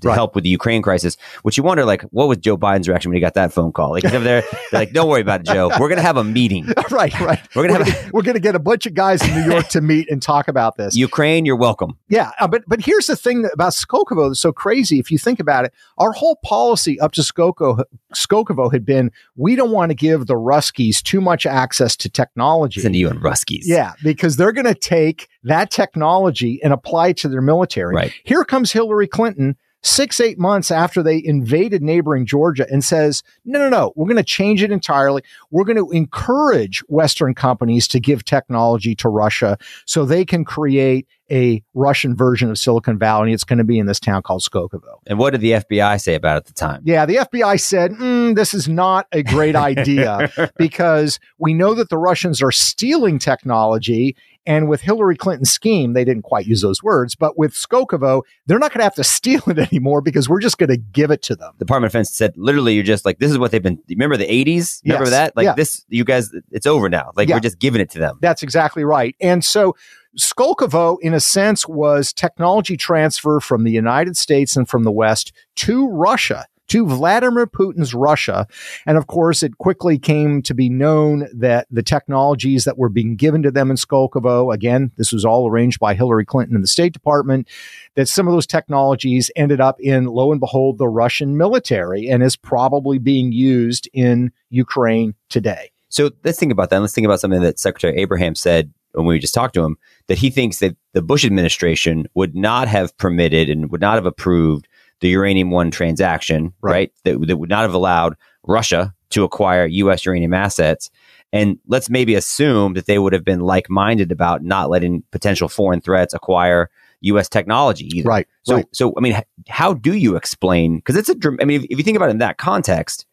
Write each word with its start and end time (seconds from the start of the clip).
To 0.00 0.08
Right. 0.08 0.14
help 0.14 0.34
with 0.34 0.42
the 0.42 0.50
Ukraine 0.50 0.82
crisis, 0.82 1.16
which 1.42 1.56
you 1.56 1.62
wonder, 1.62 1.84
like, 1.84 2.02
what 2.10 2.26
was 2.26 2.38
Joe 2.38 2.56
Biden's 2.56 2.88
reaction 2.88 3.10
when 3.10 3.16
he 3.16 3.20
got 3.20 3.34
that 3.34 3.52
phone 3.52 3.70
call? 3.72 3.90
Like, 3.92 4.02
he's 4.02 4.12
over 4.14 4.24
there, 4.24 4.40
they're 4.72 4.80
like, 4.80 4.92
"Don't 4.92 5.06
worry 5.08 5.20
about 5.20 5.40
it, 5.40 5.46
Joe. 5.46 5.70
We're 5.78 5.88
gonna 5.90 6.00
have 6.02 6.16
a 6.16 6.24
meeting. 6.24 6.66
right, 6.90 7.12
right. 7.20 7.38
We're 7.54 7.68
gonna 7.68 7.84
have 7.84 8.06
a, 8.06 8.10
We're 8.10 8.22
going 8.22 8.34
to 8.34 8.40
get 8.40 8.54
a 8.56 8.58
bunch 8.58 8.86
of 8.86 8.94
guys 8.94 9.22
in 9.22 9.32
New 9.34 9.52
York 9.52 9.68
to 9.68 9.80
meet 9.80 10.10
and 10.10 10.20
talk 10.20 10.48
about 10.48 10.76
this. 10.76 10.96
Ukraine. 10.96 11.44
You're 11.44 11.56
welcome." 11.56 11.98
Yeah, 12.08 12.30
uh, 12.40 12.48
but 12.48 12.64
but 12.66 12.80
here's 12.80 13.06
the 13.06 13.14
thing 13.16 13.48
about 13.52 13.74
Skolkovo 13.74 14.28
that's 14.30 14.40
so 14.40 14.50
crazy. 14.50 14.98
If 14.98 15.10
you 15.12 15.18
think 15.18 15.38
about 15.38 15.66
it, 15.66 15.72
our 15.98 16.10
whole 16.12 16.36
policy 16.42 16.98
up 16.98 17.12
to 17.12 17.20
Skoko, 17.20 17.84
Skolkovo 18.14 18.72
had 18.72 18.84
been 18.84 19.12
we 19.36 19.54
don't 19.56 19.70
want 19.70 19.90
to 19.90 19.94
give 19.94 20.26
the 20.26 20.34
Ruskies 20.34 21.00
too 21.02 21.20
much 21.20 21.46
access 21.46 21.94
to 21.96 22.08
technology. 22.08 22.80
Listen 22.80 22.92
to 22.92 22.98
you 22.98 23.08
and 23.08 23.20
Ruskies. 23.20 23.62
Yeah, 23.66 23.92
because 24.02 24.36
they're 24.36 24.52
going 24.52 24.66
to 24.66 24.74
take 24.74 25.28
that 25.44 25.70
technology 25.70 26.60
and 26.62 26.72
apply 26.72 27.08
it 27.08 27.16
to 27.18 27.28
their 27.28 27.42
military. 27.42 27.94
Right. 27.94 28.12
Here 28.24 28.44
comes 28.44 28.72
Hillary 28.72 29.08
Clinton. 29.08 29.56
Six, 29.84 30.20
eight 30.20 30.38
months 30.38 30.70
after 30.70 31.02
they 31.02 31.20
invaded 31.24 31.82
neighboring 31.82 32.24
Georgia 32.24 32.64
and 32.70 32.84
says, 32.84 33.24
no, 33.44 33.58
no, 33.58 33.68
no, 33.68 33.92
we're 33.96 34.06
going 34.06 34.16
to 34.16 34.22
change 34.22 34.62
it 34.62 34.70
entirely. 34.70 35.22
We're 35.50 35.64
going 35.64 35.76
to 35.76 35.90
encourage 35.90 36.84
Western 36.86 37.34
companies 37.34 37.88
to 37.88 37.98
give 37.98 38.24
technology 38.24 38.94
to 38.94 39.08
Russia 39.08 39.58
so 39.84 40.04
they 40.04 40.24
can 40.24 40.44
create 40.44 41.08
a 41.32 41.64
Russian 41.74 42.14
version 42.14 42.50
of 42.50 42.58
Silicon 42.58 42.98
Valley. 42.98 43.28
And 43.28 43.34
it's 43.34 43.42
going 43.42 43.58
to 43.58 43.64
be 43.64 43.78
in 43.78 43.86
this 43.86 43.98
town 43.98 44.22
called 44.22 44.42
Skolkovo. 44.42 45.00
And 45.06 45.18
what 45.18 45.30
did 45.30 45.40
the 45.40 45.52
FBI 45.52 46.00
say 46.00 46.14
about 46.14 46.34
it 46.34 46.36
at 46.36 46.46
the 46.46 46.52
time? 46.52 46.82
Yeah, 46.84 47.06
the 47.06 47.16
FBI 47.16 47.58
said, 47.58 47.92
mm, 47.92 48.36
this 48.36 48.52
is 48.52 48.68
not 48.68 49.06
a 49.12 49.22
great 49.22 49.56
idea 49.56 50.30
because 50.58 51.18
we 51.38 51.54
know 51.54 51.74
that 51.74 51.88
the 51.88 51.98
Russians 51.98 52.42
are 52.42 52.52
stealing 52.52 53.18
technology. 53.18 54.14
And 54.44 54.68
with 54.68 54.80
Hillary 54.80 55.16
Clinton's 55.16 55.52
scheme, 55.52 55.92
they 55.92 56.04
didn't 56.04 56.22
quite 56.22 56.46
use 56.46 56.62
those 56.62 56.82
words, 56.82 57.14
but 57.14 57.38
with 57.38 57.52
Skolkovo, 57.52 58.22
they're 58.46 58.58
not 58.58 58.72
going 58.72 58.80
to 58.80 58.84
have 58.84 58.94
to 58.96 59.04
steal 59.18 59.42
it 59.46 59.58
anymore 59.58 60.00
because 60.00 60.28
we're 60.28 60.40
just 60.40 60.58
going 60.58 60.70
to 60.70 60.76
give 60.76 61.10
it 61.10 61.22
to 61.22 61.36
them. 61.36 61.52
The 61.58 61.64
Department 61.64 61.86
of 61.90 61.92
Defense 61.92 62.14
said 62.14 62.34
literally, 62.36 62.74
you're 62.74 62.82
just 62.82 63.04
like, 63.04 63.18
this 63.18 63.30
is 63.30 63.38
what 63.38 63.52
they've 63.52 63.62
been. 63.62 63.78
Remember 63.88 64.16
the 64.16 64.26
80s? 64.26 64.80
Remember 64.84 65.04
Yes. 65.04 65.10
that? 65.10 65.36
Like 65.36 65.44
Yeah. 65.44 65.54
this, 65.54 65.84
you 65.88 66.04
guys, 66.04 66.30
it's 66.50 66.66
over 66.66 66.88
now. 66.88 67.12
Like 67.14 67.28
Yeah. 67.28 67.36
we're 67.36 67.40
just 67.40 67.58
giving 67.58 67.80
it 67.80 67.90
to 67.90 67.98
them. 67.98 68.18
That's 68.20 68.42
exactly 68.42 68.84
right. 68.84 69.14
And 69.20 69.44
so 69.44 69.76
Skolkovo, 70.18 70.98
in 71.00 71.14
a 71.14 71.20
sense, 71.20 71.66
was 71.66 72.12
technology 72.12 72.76
transfer 72.76 73.40
from 73.40 73.64
the 73.64 73.70
United 73.70 74.16
States 74.16 74.56
and 74.56 74.68
from 74.68 74.84
the 74.84 74.90
West 74.90 75.32
to 75.56 75.88
Russia 75.88 76.46
to 76.72 76.86
Vladimir 76.86 77.46
Putin's 77.46 77.92
Russia. 77.92 78.46
And 78.86 78.96
of 78.96 79.06
course, 79.06 79.42
it 79.42 79.58
quickly 79.58 79.98
came 79.98 80.40
to 80.40 80.54
be 80.54 80.70
known 80.70 81.28
that 81.34 81.66
the 81.70 81.82
technologies 81.82 82.64
that 82.64 82.78
were 82.78 82.88
being 82.88 83.14
given 83.14 83.42
to 83.42 83.50
them 83.50 83.70
in 83.70 83.76
Skolkovo, 83.76 84.54
again, 84.54 84.90
this 84.96 85.12
was 85.12 85.22
all 85.22 85.50
arranged 85.50 85.78
by 85.78 85.92
Hillary 85.92 86.24
Clinton 86.24 86.56
and 86.56 86.64
the 86.64 86.68
State 86.68 86.94
Department, 86.94 87.46
that 87.94 88.08
some 88.08 88.26
of 88.26 88.32
those 88.32 88.46
technologies 88.46 89.30
ended 89.36 89.60
up 89.60 89.78
in, 89.80 90.06
lo 90.06 90.32
and 90.32 90.40
behold, 90.40 90.78
the 90.78 90.88
Russian 90.88 91.36
military 91.36 92.08
and 92.08 92.22
is 92.22 92.36
probably 92.36 92.96
being 92.98 93.32
used 93.32 93.86
in 93.92 94.32
Ukraine 94.48 95.14
today. 95.28 95.70
So 95.90 96.10
let's 96.24 96.38
think 96.38 96.52
about 96.52 96.70
that. 96.70 96.80
Let's 96.80 96.94
think 96.94 97.04
about 97.04 97.20
something 97.20 97.42
that 97.42 97.58
Secretary 97.58 97.98
Abraham 97.98 98.34
said 98.34 98.72
when 98.92 99.04
we 99.04 99.18
just 99.18 99.34
talked 99.34 99.52
to 99.54 99.62
him 99.62 99.76
that 100.06 100.16
he 100.16 100.30
thinks 100.30 100.60
that 100.60 100.74
the 100.94 101.02
Bush 101.02 101.26
administration 101.26 102.06
would 102.14 102.34
not 102.34 102.66
have 102.66 102.96
permitted 102.96 103.50
and 103.50 103.70
would 103.70 103.82
not 103.82 103.96
have 103.96 104.06
approved 104.06 104.68
the 105.02 105.08
uranium 105.08 105.50
one 105.50 105.70
transaction, 105.70 106.54
right? 106.62 106.72
right? 106.72 106.92
That, 107.04 107.26
that 107.26 107.36
would 107.36 107.50
not 107.50 107.62
have 107.62 107.74
allowed 107.74 108.16
Russia 108.44 108.94
to 109.10 109.24
acquire 109.24 109.66
U.S. 109.66 110.06
uranium 110.06 110.32
assets. 110.32 110.90
And 111.32 111.58
let's 111.66 111.90
maybe 111.90 112.14
assume 112.14 112.74
that 112.74 112.86
they 112.86 112.98
would 112.98 113.12
have 113.12 113.24
been 113.24 113.40
like 113.40 113.68
minded 113.68 114.12
about 114.12 114.42
not 114.42 114.70
letting 114.70 115.02
potential 115.10 115.48
foreign 115.48 115.80
threats 115.80 116.14
acquire 116.14 116.70
U.S. 117.02 117.28
technology 117.28 117.90
either. 117.94 118.08
Right. 118.08 118.26
So, 118.44 118.56
right. 118.56 118.66
so 118.72 118.94
I 118.96 119.00
mean, 119.00 119.20
how 119.48 119.74
do 119.74 119.94
you 119.94 120.16
explain? 120.16 120.76
Because 120.76 120.96
it's 120.96 121.08
a, 121.10 121.16
I 121.40 121.44
mean, 121.44 121.62
if, 121.62 121.66
if 121.70 121.78
you 121.78 121.84
think 121.84 121.96
about 121.96 122.08
it 122.08 122.12
in 122.12 122.18
that 122.18 122.38
context, 122.38 123.06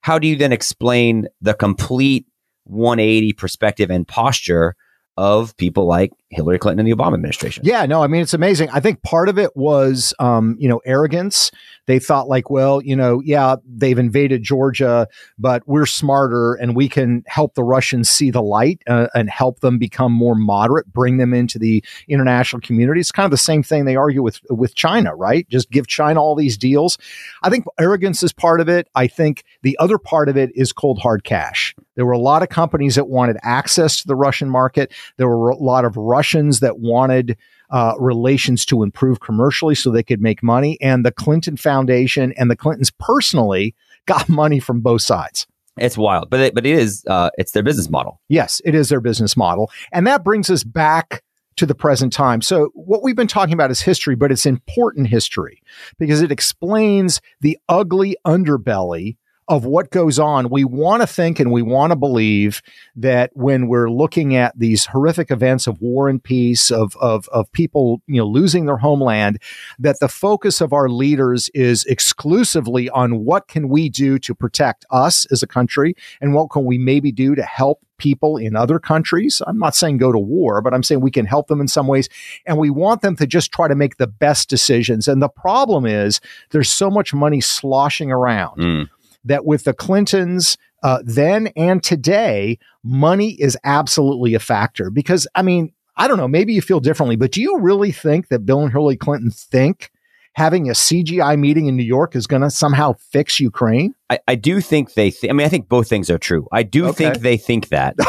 how 0.00 0.18
do 0.18 0.26
you 0.26 0.36
then 0.36 0.52
explain 0.52 1.28
the 1.40 1.54
complete 1.54 2.26
180 2.64 3.32
perspective 3.34 3.90
and 3.90 4.06
posture 4.06 4.74
of 5.16 5.56
people 5.56 5.86
like 5.86 6.12
Hillary 6.30 6.58
Clinton 6.58 6.84
and 6.84 6.88
the 6.88 6.96
Obama 6.96 7.14
administration. 7.14 7.62
Yeah, 7.64 7.86
no, 7.86 8.02
I 8.02 8.08
mean 8.08 8.20
it's 8.20 8.34
amazing. 8.34 8.68
I 8.70 8.80
think 8.80 9.02
part 9.02 9.28
of 9.28 9.38
it 9.38 9.56
was, 9.56 10.12
um, 10.18 10.56
you 10.58 10.68
know, 10.68 10.80
arrogance. 10.84 11.52
They 11.86 12.00
thought 12.00 12.26
like, 12.26 12.50
well, 12.50 12.82
you 12.82 12.96
know, 12.96 13.22
yeah, 13.24 13.56
they've 13.64 13.98
invaded 13.98 14.42
Georgia, 14.42 15.06
but 15.38 15.62
we're 15.66 15.86
smarter 15.86 16.54
and 16.54 16.74
we 16.74 16.88
can 16.88 17.22
help 17.28 17.54
the 17.54 17.62
Russians 17.62 18.10
see 18.10 18.32
the 18.32 18.42
light 18.42 18.82
uh, 18.88 19.06
and 19.14 19.30
help 19.30 19.60
them 19.60 19.78
become 19.78 20.10
more 20.10 20.34
moderate, 20.34 20.92
bring 20.92 21.18
them 21.18 21.32
into 21.32 21.60
the 21.60 21.84
international 22.08 22.60
community. 22.60 22.98
It's 22.98 23.12
kind 23.12 23.24
of 23.24 23.30
the 23.30 23.36
same 23.36 23.62
thing 23.62 23.84
they 23.84 23.94
argue 23.94 24.22
with 24.22 24.40
with 24.50 24.74
China, 24.74 25.14
right? 25.14 25.48
Just 25.48 25.70
give 25.70 25.86
China 25.86 26.20
all 26.20 26.34
these 26.34 26.56
deals. 26.56 26.98
I 27.44 27.50
think 27.50 27.66
arrogance 27.78 28.24
is 28.24 28.32
part 28.32 28.60
of 28.60 28.68
it. 28.68 28.88
I 28.96 29.06
think 29.06 29.44
the 29.62 29.78
other 29.78 29.98
part 29.98 30.28
of 30.28 30.36
it 30.36 30.50
is 30.56 30.72
cold 30.72 30.98
hard 30.98 31.22
cash. 31.22 31.72
There 31.94 32.04
were 32.04 32.12
a 32.12 32.18
lot 32.18 32.42
of 32.42 32.50
companies 32.50 32.94
that 32.96 33.08
wanted 33.08 33.38
access 33.42 34.00
to 34.00 34.06
the 34.06 34.16
Russian 34.16 34.50
market. 34.50 34.92
There 35.16 35.28
were 35.28 35.50
a 35.50 35.56
lot 35.56 35.84
of 35.84 35.96
Russians 36.16 36.60
that 36.60 36.78
wanted 36.78 37.36
uh, 37.68 37.92
relations 37.98 38.64
to 38.66 38.82
improve 38.82 39.20
commercially 39.20 39.74
so 39.74 39.90
they 39.90 40.02
could 40.02 40.22
make 40.22 40.42
money. 40.42 40.78
And 40.80 41.04
the 41.04 41.12
Clinton 41.12 41.56
Foundation 41.58 42.32
and 42.38 42.50
the 42.50 42.56
Clintons 42.56 42.90
personally 42.90 43.74
got 44.06 44.28
money 44.42 44.58
from 44.60 44.80
both 44.80 45.02
sides. 45.02 45.46
It's 45.78 45.98
wild, 45.98 46.30
but 46.30 46.40
it, 46.40 46.54
but 46.54 46.64
it 46.64 46.78
is 46.78 47.04
uh, 47.06 47.28
it's 47.36 47.52
their 47.52 47.62
business 47.62 47.90
model. 47.90 48.18
Yes, 48.28 48.62
it 48.64 48.74
is 48.74 48.88
their 48.88 49.02
business 49.02 49.36
model, 49.36 49.70
and 49.92 50.06
that 50.06 50.24
brings 50.24 50.48
us 50.48 50.64
back 50.64 51.22
to 51.56 51.66
the 51.66 51.74
present 51.74 52.14
time. 52.14 52.40
So 52.40 52.70
what 52.72 53.02
we've 53.02 53.16
been 53.16 53.26
talking 53.26 53.52
about 53.52 53.70
is 53.70 53.82
history, 53.82 54.14
but 54.14 54.32
it's 54.32 54.46
important 54.46 55.08
history 55.08 55.62
because 55.98 56.22
it 56.22 56.32
explains 56.32 57.20
the 57.42 57.58
ugly 57.68 58.16
underbelly 58.26 59.16
of 59.48 59.64
what 59.64 59.90
goes 59.90 60.18
on, 60.18 60.48
we 60.48 60.64
want 60.64 61.02
to 61.02 61.06
think 61.06 61.38
and 61.38 61.52
we 61.52 61.62
want 61.62 61.92
to 61.92 61.96
believe 61.96 62.62
that 62.96 63.30
when 63.34 63.68
we're 63.68 63.90
looking 63.90 64.34
at 64.34 64.58
these 64.58 64.86
horrific 64.86 65.30
events 65.30 65.66
of 65.66 65.80
war 65.80 66.08
and 66.08 66.22
peace, 66.22 66.70
of, 66.70 66.96
of, 66.96 67.28
of 67.28 67.50
people, 67.52 68.02
you 68.06 68.16
know, 68.16 68.26
losing 68.26 68.66
their 68.66 68.78
homeland, 68.78 69.40
that 69.78 70.00
the 70.00 70.08
focus 70.08 70.60
of 70.60 70.72
our 70.72 70.88
leaders 70.88 71.48
is 71.54 71.84
exclusively 71.84 72.90
on 72.90 73.24
what 73.24 73.46
can 73.46 73.68
we 73.68 73.88
do 73.88 74.18
to 74.18 74.34
protect 74.34 74.84
us 74.90 75.26
as 75.30 75.42
a 75.42 75.46
country 75.46 75.94
and 76.20 76.34
what 76.34 76.50
can 76.50 76.64
we 76.64 76.76
maybe 76.76 77.12
do 77.12 77.34
to 77.34 77.42
help 77.42 77.80
people 77.98 78.36
in 78.36 78.54
other 78.56 78.78
countries. 78.78 79.40
I'm 79.46 79.58
not 79.58 79.74
saying 79.74 79.96
go 79.96 80.12
to 80.12 80.18
war, 80.18 80.60
but 80.60 80.74
I'm 80.74 80.82
saying 80.82 81.00
we 81.00 81.10
can 81.10 81.24
help 81.24 81.46
them 81.46 81.62
in 81.62 81.68
some 81.68 81.86
ways. 81.86 82.10
And 82.44 82.58
we 82.58 82.68
want 82.68 83.00
them 83.00 83.16
to 83.16 83.26
just 83.26 83.52
try 83.52 83.68
to 83.68 83.74
make 83.74 83.96
the 83.96 84.06
best 84.06 84.50
decisions. 84.50 85.08
And 85.08 85.22
the 85.22 85.30
problem 85.30 85.86
is 85.86 86.20
there's 86.50 86.70
so 86.70 86.90
much 86.90 87.14
money 87.14 87.40
sloshing 87.40 88.10
around. 88.10 88.58
Mm 88.58 88.88
that 89.26 89.44
with 89.44 89.64
the 89.64 89.74
Clintons 89.74 90.56
uh, 90.82 91.02
then 91.04 91.48
and 91.56 91.82
today, 91.82 92.58
money 92.82 93.32
is 93.40 93.56
absolutely 93.64 94.34
a 94.34 94.38
factor. 94.38 94.90
Because, 94.90 95.26
I 95.34 95.42
mean, 95.42 95.72
I 95.96 96.08
don't 96.08 96.16
know, 96.16 96.28
maybe 96.28 96.52
you 96.52 96.62
feel 96.62 96.80
differently, 96.80 97.16
but 97.16 97.32
do 97.32 97.40
you 97.40 97.58
really 97.58 97.92
think 97.92 98.28
that 98.28 98.40
Bill 98.40 98.62
and 98.62 98.72
Hillary 98.72 98.96
Clinton 98.96 99.30
think 99.30 99.90
having 100.34 100.68
a 100.68 100.72
CGI 100.72 101.38
meeting 101.38 101.66
in 101.66 101.76
New 101.76 101.82
York 101.82 102.14
is 102.14 102.26
going 102.26 102.42
to 102.42 102.50
somehow 102.50 102.92
fix 103.10 103.40
Ukraine? 103.40 103.94
I, 104.10 104.18
I 104.28 104.34
do 104.34 104.60
think 104.60 104.94
they, 104.94 105.10
th- 105.10 105.30
I 105.30 105.32
mean, 105.32 105.46
I 105.46 105.48
think 105.48 105.68
both 105.68 105.88
things 105.88 106.10
are 106.10 106.18
true. 106.18 106.46
I 106.52 106.62
do 106.62 106.86
okay. 106.88 107.10
think 107.10 107.22
they 107.22 107.36
think 107.36 107.68
that. 107.68 107.96